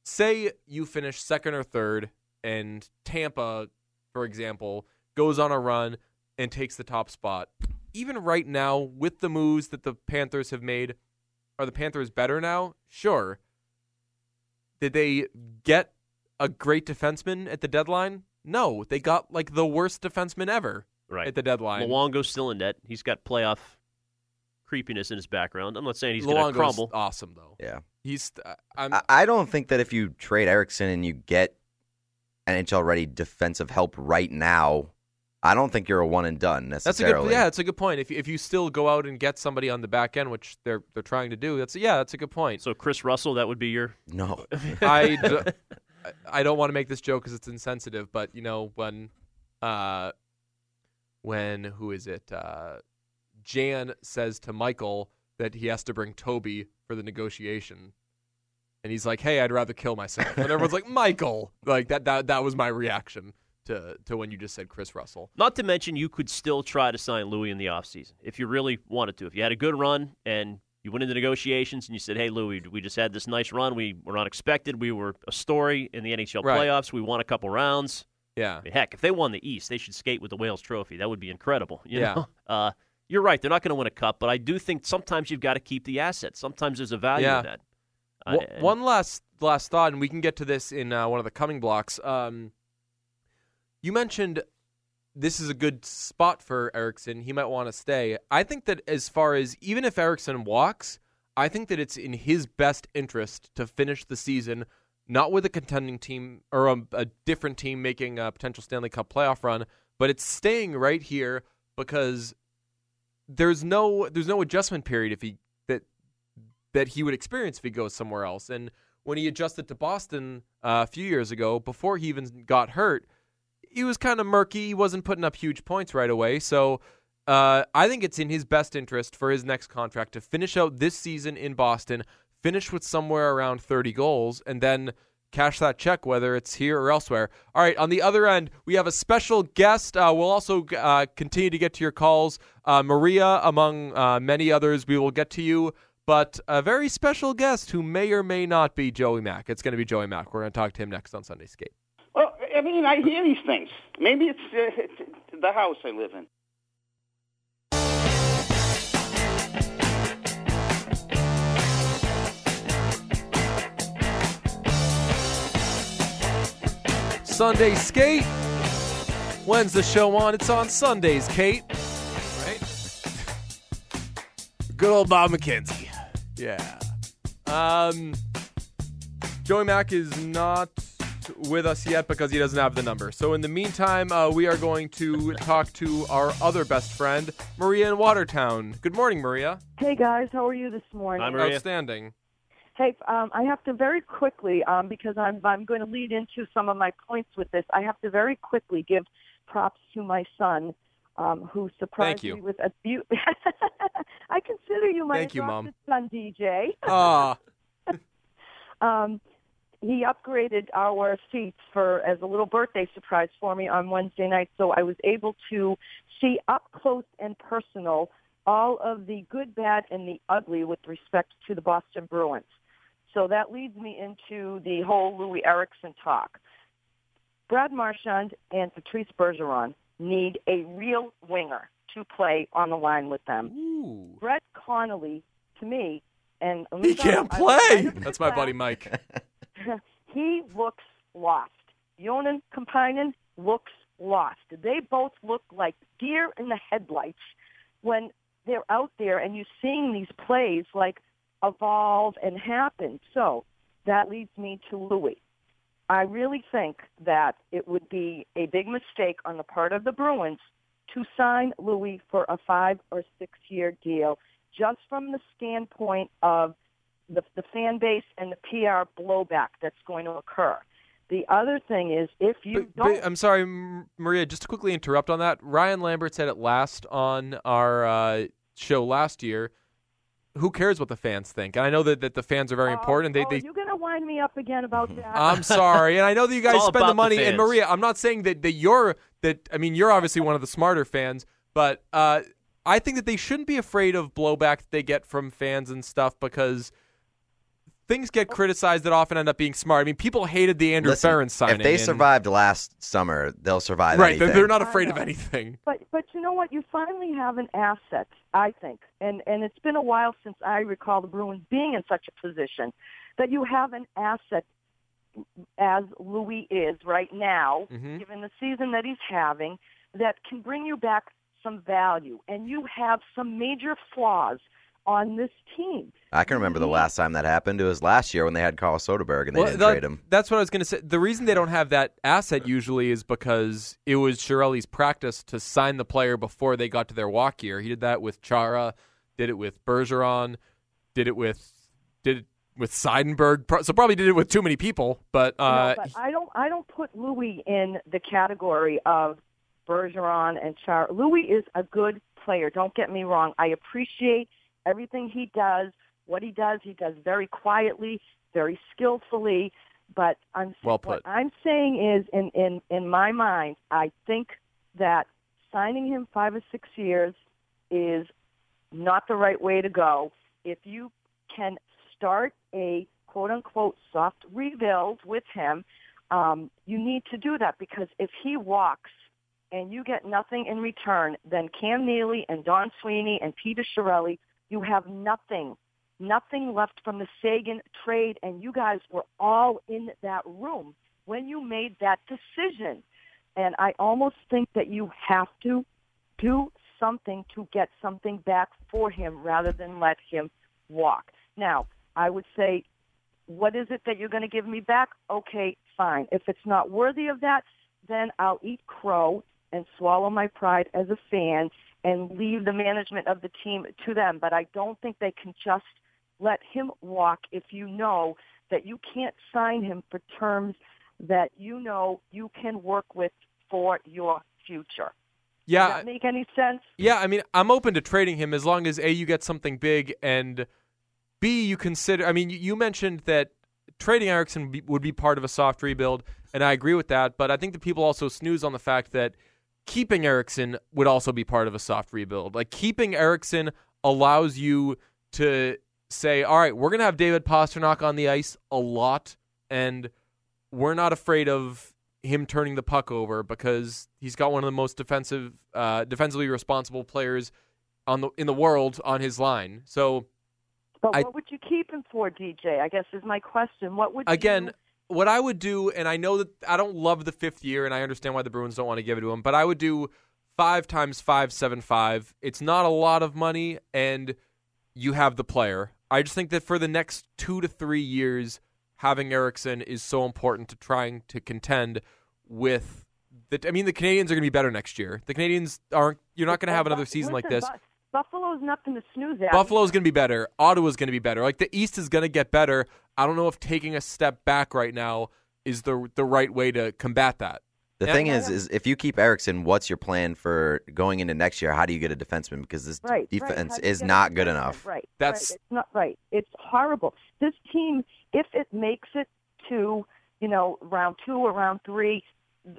[0.05, 2.09] say you finish second or third,
[2.43, 3.67] and Tampa,
[4.13, 5.97] for example, goes on a run
[6.37, 7.49] and takes the top spot,
[7.93, 10.95] even right now with the moves that the Panthers have made,
[11.59, 12.75] are the Panthers better now?
[12.87, 13.39] Sure.
[14.81, 15.27] Did they
[15.63, 15.93] get
[16.39, 18.23] a great defenseman at the deadline?
[18.45, 21.27] No, they got like the worst defenseman ever right.
[21.27, 21.87] at the deadline.
[21.87, 22.75] Luongo's still in net.
[22.87, 23.59] He's got playoff
[24.67, 25.77] creepiness in his background.
[25.77, 26.89] I'm not saying he's going to crumble.
[26.93, 27.55] awesome though.
[27.59, 27.79] Yeah.
[28.03, 28.31] He's.
[28.45, 28.93] uh, I'm.
[28.93, 31.55] I, I don't think that if you trade Eriksson and you get
[32.49, 34.89] NHL ready defensive help right now,
[35.41, 37.27] I don't think you're a one and done that's a necessarily.
[37.29, 37.33] good.
[37.33, 37.99] Yeah, that's a good point.
[37.99, 40.57] If you- if you still go out and get somebody on the back end, which
[40.65, 42.61] they're they're trying to do, that's yeah, that's a good point.
[42.61, 43.93] So Kris Russell, that would be your.
[44.07, 44.45] No.
[44.81, 45.51] I, d-
[46.31, 49.09] I- don't want to make this joke because it's insensitive, but you know when,
[49.61, 50.11] uh,
[51.21, 52.31] when who is it?
[52.31, 52.77] Uh,
[53.43, 57.93] Jan says to Michael that he has to bring Toby for the negotiation,
[58.83, 62.05] and he's like, "Hey, I'd rather kill myself." And everyone's like, "Michael!" Like that.
[62.05, 63.33] That that was my reaction
[63.65, 65.29] to to when you just said Kris Russell.
[65.37, 68.47] Not to mention, you could still try to sign Loui in the offseason if you
[68.47, 69.25] really wanted to.
[69.25, 72.29] If you had a good run and you went into negotiations and you said, "Hey,
[72.29, 73.73] Loui, we just had this nice run.
[73.75, 74.81] We were unexpected.
[74.81, 76.59] We were a story in the NHL Right.
[76.59, 76.91] playoffs.
[76.91, 78.05] We won a couple rounds.
[78.35, 78.57] Yeah.
[78.57, 80.97] I mean, heck, if they won the East, they should skate with the Wales Trophy.
[80.97, 81.81] That would be incredible.
[81.85, 82.13] You Yeah.
[82.15, 82.27] know?
[82.47, 82.71] Uh,
[83.07, 83.41] you're right.
[83.41, 85.59] They're not going to win a cup, but I do think sometimes you've got to
[85.59, 86.39] keep the assets.
[86.39, 87.39] Sometimes there's a value Yeah.
[87.39, 87.59] in that.
[88.25, 91.23] Uh, one last last thought, and we can get to this in uh, one of
[91.25, 91.99] the coming blocks.
[92.03, 92.51] Um,
[93.81, 94.41] you mentioned
[95.15, 97.21] this is a good spot for Eriksson.
[97.21, 98.17] He might want to stay.
[98.31, 100.99] I think that as far as even if Eriksson walks,
[101.37, 104.65] I think that it's in his best interest to finish the season
[105.07, 109.11] not with a contending team or a, a different team making a potential Stanley Cup
[109.13, 109.65] playoff run,
[109.99, 111.43] but it's staying right here
[111.75, 112.33] because
[113.27, 115.37] there's no there's no adjustment period if he
[115.67, 115.83] that
[116.73, 118.49] that he would experience if he goes somewhere else.
[118.49, 118.71] And
[119.03, 123.05] when he adjusted to Boston uh, a few years ago, before he even got hurt,
[123.73, 124.67] he was kind of murky.
[124.67, 126.39] He wasn't putting up huge points right away.
[126.39, 126.81] So
[127.27, 130.79] uh, I think it's in his best interest for his next contract to finish out
[130.79, 132.03] this season in Boston,
[132.41, 134.93] finish with somewhere around 30 goals, and then
[135.31, 137.29] cash that check, whether it's here or elsewhere.
[137.55, 139.97] All right, on the other end, we have a special guest.
[139.97, 142.39] Uh, we'll also uh, continue to get to your calls.
[142.65, 145.73] Uh, Maria, among uh, many others, we will get to you.
[146.05, 149.49] But a very special guest who may or may not be Joey Mack.
[149.49, 150.33] It's going to be Joey Mack.
[150.33, 151.71] We're going to talk to him next on Sunday Skate.
[152.53, 153.69] Well, I mean, I hear these things.
[153.99, 154.93] Maybe it's, uh, it's
[155.41, 156.27] the house I live in.
[167.23, 168.23] Sunday Skate.
[169.45, 170.35] When's the show on?
[170.35, 171.63] It's on Sundays, Kate.
[172.45, 172.61] Right?
[174.77, 175.89] Good old Bob McKenzie.
[176.37, 176.79] Yeah.
[177.47, 178.13] Um,
[179.43, 180.69] Joey Mack is not
[181.37, 183.11] with us yet because he doesn't have the number.
[183.11, 187.31] So in the meantime, uh, we are going to talk to our other best friend,
[187.57, 188.75] Maria in Watertown.
[188.81, 189.59] Good morning, Maria.
[189.77, 191.21] Hey guys, how are you this morning?
[191.21, 191.55] Hi, Maria.
[191.55, 192.13] Outstanding.
[192.75, 196.47] Hey, um, I have to very quickly um, because I'm I'm going to lead into
[196.53, 197.65] some of my points with this.
[197.71, 199.03] I have to very quickly give
[199.47, 200.73] props to my son,
[201.17, 202.35] um, who surprised you.
[202.35, 203.05] me with a beaut.
[204.29, 205.69] I consider you my Thank you, Mom.
[205.87, 206.69] son, DJ.
[206.81, 207.37] Ah,
[208.81, 209.21] um,
[209.83, 214.49] he upgraded our seats for as a little birthday surprise for me on Wednesday night,
[214.57, 215.75] so I was able to
[216.21, 218.09] see up close and personal
[218.45, 222.43] all of the good, bad, and the ugly with respect to the Boston Bruins.
[223.13, 226.39] So that leads me into the whole Loui Eriksson talk.
[227.49, 233.23] Brad Marchand and Patrice Bergeron need a real winger to play on the line with
[233.25, 233.51] them.
[233.55, 234.17] ooh.
[234.19, 235.21] Brett Connolly,
[235.59, 236.01] to me,
[236.41, 237.81] and He can't I- I- play.
[237.97, 238.91] That's my buddy Mike.
[240.07, 240.83] he looks
[241.13, 241.51] lost.
[241.99, 244.39] Joonas Kemppainen looks lost.
[244.51, 247.19] They both look like deer in the headlights
[247.81, 248.09] when
[248.45, 250.99] they're out there and you're seeing these plays like
[251.43, 252.99] evolve and happen.
[253.13, 253.45] So
[253.85, 255.17] that leads me to Loui.
[255.89, 259.91] I really think that it would be a big mistake on the part of the
[259.91, 260.39] Bruins
[260.93, 264.17] to sign Loui for a five or six year deal
[264.57, 266.55] just from the standpoint of
[267.13, 270.57] the, the fan base and the PR blowback that's going to occur.
[271.09, 273.45] The other thing is if you But, don't but I'm sorry,
[273.97, 275.37] Maria, just to quickly interrupt on that.
[275.41, 279.51] Ryan Lambert said it last on our uh, show last year.
[280.39, 281.55] Who cares what the fans think?
[281.55, 283.13] And I know that, that the fans are very Oh, important.
[283.13, 285.11] They, oh, they, you're going to wind me up again about that.
[285.13, 287.23] I'm sorry, and I know that you guys spend about the the money.
[287.23, 287.37] and.
[287.37, 289.47] Maria, I'm not saying that, that you're that.
[289.53, 292.21] I mean, you're obviously one of the smarter fans, but uh,
[292.65, 295.85] I think that they shouldn't be afraid of blowback that they get from fans and
[295.85, 296.71] stuff because
[297.87, 299.81] things get criticized that often end up being smart.
[299.81, 301.55] I mean, people hated the Andrew Listen, Ferrin signing.
[301.57, 304.39] if they and- survived last summer, they'll survive right, they're, anything.
[304.41, 305.57] they're not afraid of anything.
[305.65, 306.51] But but you know what?
[306.53, 310.59] You finally have an asset, I think, and and it's been a while since I
[310.59, 312.71] recall the Bruins being in such a position
[313.17, 314.45] that you have an asset
[315.59, 317.99] as Loui is right now, Mhm.
[317.99, 319.59] given the season that he's having,
[319.93, 321.03] that can bring you back
[321.43, 324.39] some value, and you have some major flaws
[324.85, 325.91] on this team.
[326.11, 327.59] I can remember the last time that happened.
[327.61, 329.83] It was last year when they had Carl Soderberg and they Well, didn't that- trade
[329.83, 330.01] him.
[330.09, 330.79] That's what I was going to say.
[330.83, 335.39] The reason they don't have that asset usually is because it was Chiarelli's practice to
[335.39, 337.61] sign the player before they got to their walk year.
[337.61, 338.73] He did that with Chara,
[339.17, 340.35] did it with Bergeron,
[340.93, 341.51] did it with
[342.03, 342.25] did it
[342.57, 343.45] with Seidenberg.
[343.65, 344.99] So probably did it with too many people.
[345.11, 346.29] But No, uh, but I don't.
[346.35, 349.17] I don't put Loui in the category of
[349.67, 350.87] Bergeron and Char.
[350.89, 352.49] Loui is a good player.
[352.49, 353.33] Don't get me wrong.
[353.39, 354.29] I appreciate
[354.65, 355.71] everything he does.
[356.05, 358.01] What he does, he does very quietly,
[358.33, 359.51] very skillfully.
[359.95, 361.01] But I'm Well what.
[361.05, 364.29] I'm saying is, in in in my mind, I think
[364.77, 365.07] that
[365.51, 367.13] signing him five or six years
[367.69, 368.07] is
[368.71, 370.11] not the right way to go.
[370.43, 370.91] If you
[371.35, 371.57] can
[371.95, 375.63] start a quote unquote soft rebuild with him,
[376.11, 378.89] um, you need to do that because if he walks
[379.51, 384.17] and you get nothing in return, then Cam Neely and Don Sweeney and Peter Chiarelli,
[384.53, 385.57] you have nothing,
[385.99, 390.75] nothing left from the Seguin trade, and you guys were all in that room
[391.05, 392.83] when you made that decision.
[393.35, 395.65] And I almost think that you have to
[396.19, 400.29] do something to get something back for him rather than let him
[400.69, 401.05] walk.
[401.35, 402.63] Now, I would say,
[403.25, 404.89] what is it that you're going to give me back?
[405.09, 406.05] Okay, fine.
[406.11, 407.43] If it's not worthy of that,
[407.89, 411.49] then I'll eat crow and swallow my pride as a fan
[411.83, 414.19] and leave the management of the team to them.
[414.19, 415.65] But I don't think they can just
[416.19, 418.15] let him walk if you know
[418.51, 420.55] that you can't sign him for terms
[420.99, 423.11] that you know you can work with
[423.49, 424.93] for your future.
[425.45, 425.67] Yeah.
[425.67, 426.61] Does that make any sense?
[426.77, 429.57] Yeah, I mean, I'm open to trading him as long as A, you get something
[429.57, 430.47] big, and
[431.19, 432.05] B, you consider.
[432.05, 433.31] I mean, you- mentioned that
[433.79, 436.03] trading Eriksson would be part of a soft rebuild,
[436.33, 438.91] and I agree with that, but I think that people also snooze on the fact
[438.91, 439.15] that
[439.65, 442.35] keeping Eriksson would also be part of a soft rebuild.
[442.35, 443.51] Like, keeping Eriksson
[443.83, 444.77] allows you
[445.13, 445.57] to
[445.89, 449.15] say, all right, we're going to have David Pastrnak on the ice a lot,
[449.49, 449.89] and
[450.51, 454.51] we're not afraid of him turning the puck over because he's got one of the
[454.51, 457.31] most defensive, uh, defensively responsible players
[457.87, 459.61] on the in the world on his line.
[459.65, 460.05] So
[460.81, 462.59] But I- what would you keep him for, DJ?
[462.59, 463.75] I guess is my question.
[463.75, 464.51] What would again, you,
[464.87, 467.73] what I would do, and I know that I don't love the fifth year, and
[467.73, 469.57] I understand why the Bruins don't want to give it to him, but I would
[469.57, 469.89] do
[470.37, 472.13] five times five seven five.
[472.21, 474.15] It's not a lot of money, and
[474.75, 475.71] you have the player.
[475.89, 478.39] I just think that for the next two to three years,
[478.77, 481.81] having Eriksson is so important to trying to contend
[482.27, 482.85] with.
[483.29, 485.01] The, I mean, the Canadiens are going to be better next year.
[485.05, 485.99] The Canadiens aren't.
[486.15, 487.45] You're not going to have another season like this.
[487.93, 489.31] Bu- Buffalo's nothing to snooze at.
[489.31, 490.27] Buffalo's going to be better.
[490.39, 491.21] Ottawa's going to be better.
[491.21, 492.65] Like the East is going to get better.
[492.97, 495.09] I don't know if taking a step back right now
[495.45, 497.41] is the the right way to combat that.
[497.79, 497.93] The Yeah.
[497.93, 501.53] thing is, is if you keep Eriksson, what's your plan for going into next year?
[501.53, 502.41] How do you get a defenseman?
[502.41, 503.09] Because this right, right.
[503.09, 504.65] defense How do you is not good enough.
[504.65, 504.87] Right.
[504.99, 505.35] That's- right.
[505.35, 505.99] It's not right.
[506.11, 506.93] It's horrible.
[507.19, 507.83] This team,
[508.13, 509.07] if it makes it
[509.49, 509.85] to
[510.21, 512.03] you know round two or round three,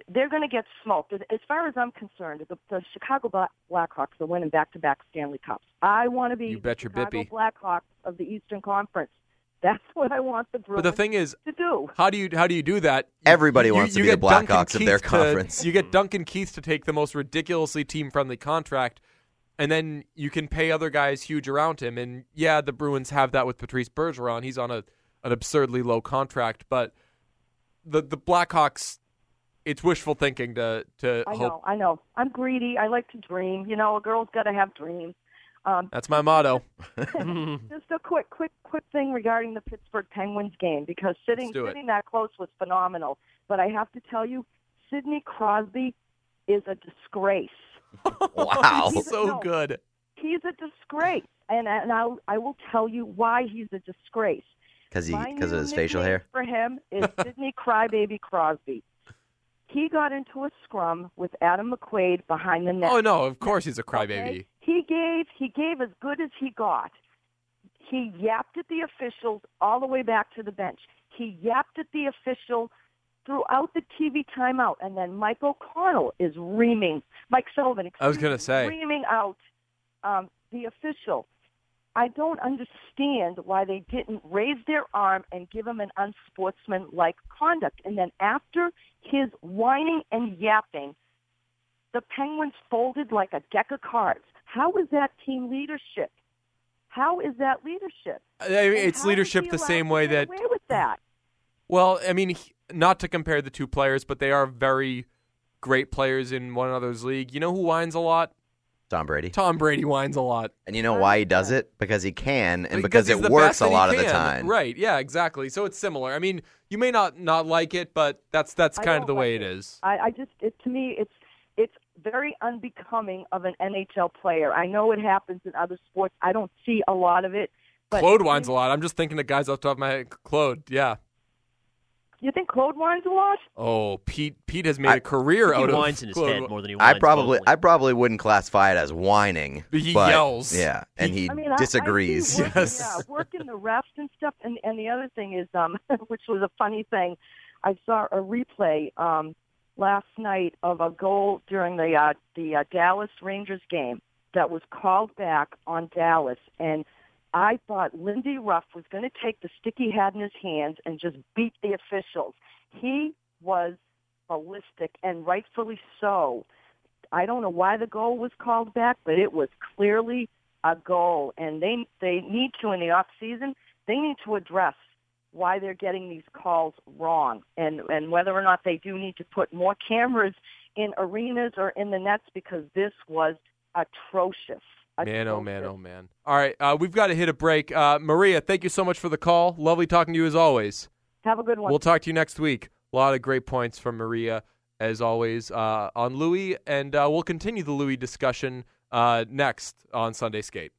[0.08, 1.12] they're going to get smoked.
[1.12, 5.38] As- As far as I'm concerned, the, the Chicago Black- Blackhawks are winning back-to-back Stanley
[5.44, 5.64] Cups.
[5.82, 7.28] I want to be You bet the your Chicago bippy.
[7.30, 9.10] Blackhawks of the Eastern Conference.
[9.62, 11.88] That's what I want the Bruins But the thing is, to do.
[11.96, 13.08] how do you how do you do that?
[13.24, 15.64] Everybody you- wants to you be the get Blackhawks of their Keith to- conference.
[15.64, 19.00] you get Duncan Keith to take the most ridiculously team friendly contract,
[19.58, 21.96] and then you can pay other guys huge around him.
[21.96, 24.44] And yeah, the Bruins have that with Patrice Bergeron.
[24.44, 24.84] He's on a
[25.22, 26.92] an absurdly low contract, but
[27.86, 28.98] the the Blackhawks,
[29.64, 31.40] it's wishful thinking to to I hope.
[31.40, 32.00] know, I know.
[32.16, 32.76] I'm greedy.
[32.78, 33.66] I like to dream.
[33.66, 35.14] You know, a girl's got to have dreams.
[35.66, 36.62] Um, That's my motto.
[36.98, 41.66] just a quick, quick, quick thing regarding the Pittsburgh Penguins game because sitting Let's do
[41.66, 41.70] it.
[41.70, 43.16] sitting that close was phenomenal.
[43.48, 44.44] But I have to tell you,
[44.90, 45.94] Sidney Crosby
[46.48, 47.48] is a disgrace.
[48.36, 48.90] Wow.
[48.92, 49.38] He's so No.
[49.40, 49.78] good.
[50.16, 54.42] He's a disgrace, and and I I will tell you why he's a disgrace.
[54.88, 56.24] Because he because of his facial hair.
[56.32, 58.82] for him is Sidney Crybaby Crosby.
[59.74, 62.90] He got into a scrum with Adam McQuaid behind the net.
[62.92, 64.06] Oh no, of course he's a Okay?
[64.06, 64.46] crybaby.
[64.60, 66.92] He gave he gave as good as he got.
[67.90, 70.78] He yapped at the officials all the way back to the bench.
[71.16, 72.70] He yapped at the official
[73.26, 77.02] throughout the TV timeout, and then Mike O'Connell is reaming.
[77.30, 77.90] Mike Sullivan.
[77.98, 78.68] I was gonna say.
[78.68, 79.36] reaming out
[80.04, 81.26] um, the official.
[81.96, 87.80] I don't understand why they didn't raise their arm and give him an unsportsmanlike conduct.
[87.84, 88.70] And then after
[89.02, 90.94] his whining and yapping,
[91.92, 94.24] the Penguins folded like a deck of cards.
[94.44, 96.10] How is that team leadership?
[96.88, 98.22] How is that leadership?
[98.40, 101.00] Uh, I mean, And it's leadership the same way that away with that.
[101.68, 102.36] Well, I mean,
[102.72, 105.06] not to compare the two players, but they are very
[105.60, 107.32] great players in one another's league.
[107.32, 108.32] You know who whines a lot?
[108.94, 109.28] Tom Brady.
[109.28, 110.52] Tom Brady whines a lot.
[110.68, 111.72] And you know why he does it?
[111.78, 114.46] Because he can, and Like, because it works a lot of the time.
[114.46, 114.76] Right?
[114.76, 115.48] Yeah, exactly.
[115.48, 116.12] So it's similar.
[116.12, 119.14] I mean, you may not not like it, but that's that's kind of don't the
[119.16, 119.50] way it it.
[119.50, 119.80] is.
[119.82, 121.10] I, I just, it, to me, it's
[121.56, 124.52] it's very unbecoming of an NHL player.
[124.52, 126.14] I know it happens in other sports.
[126.22, 127.50] I don't see a lot of it.
[127.90, 128.70] But Claude whines a lot.
[128.70, 130.10] I'm just thinking of guys off the top of my head.
[130.10, 130.96] Claude, yeah.
[132.24, 133.38] You think Claude whines a lot?
[133.54, 134.34] Oh, Pete.
[134.46, 136.30] Pete has made I- a career out of whines in his Claude.
[136.30, 137.52] head more than he whines I probably vocally.
[137.52, 139.62] I probably wouldn't classify it as whining.
[139.70, 140.56] He but, yells.
[140.56, 142.32] Yeah, and he, I mean, disagrees.
[142.32, 142.80] I, see working, Yes.
[142.80, 144.34] Yeah, working the refs and stuff.
[144.42, 147.18] And and the other thing is, um, which was a funny thing,
[147.62, 149.36] I saw a replay um
[149.76, 154.00] last night of a goal during the uh, the uh, Dallas Rangers game
[154.32, 156.86] that was called back on Dallas, and
[157.34, 160.76] I thought Lindy Ruff was going to take the stick he had in his hands
[160.86, 162.34] and just beat the officials.
[162.70, 163.12] He
[163.42, 163.74] was
[164.28, 166.46] ballistic, and rightfully so.
[167.12, 170.28] I don't know why the goal was called back, but it was clearly
[170.62, 173.54] a goal, and they they need to in the off season.
[173.86, 174.74] They need to address
[175.32, 179.24] why they're getting these calls wrong, and and whether or not they do need to
[179.24, 180.34] put more cameras
[180.76, 183.34] in arenas or in the nets because this was
[183.74, 184.62] atrocious.
[184.96, 185.74] Man, oh man, Atrocious.
[185.74, 186.08] oh man.
[186.24, 187.74] All right, uh, we've got to hit a break.
[187.74, 189.54] Uh, Maria, thank you so much for the call.
[189.58, 190.88] Lovely talking to you as always.
[191.24, 191.70] Have a good one.
[191.70, 192.68] We'll talk to you next week.
[192.92, 194.44] A lot of great points from Maria,
[194.78, 200.14] as always, uh, on Loui, and uh, we'll continue the Loui discussion uh, next on
[200.14, 200.72] Sunday Skate.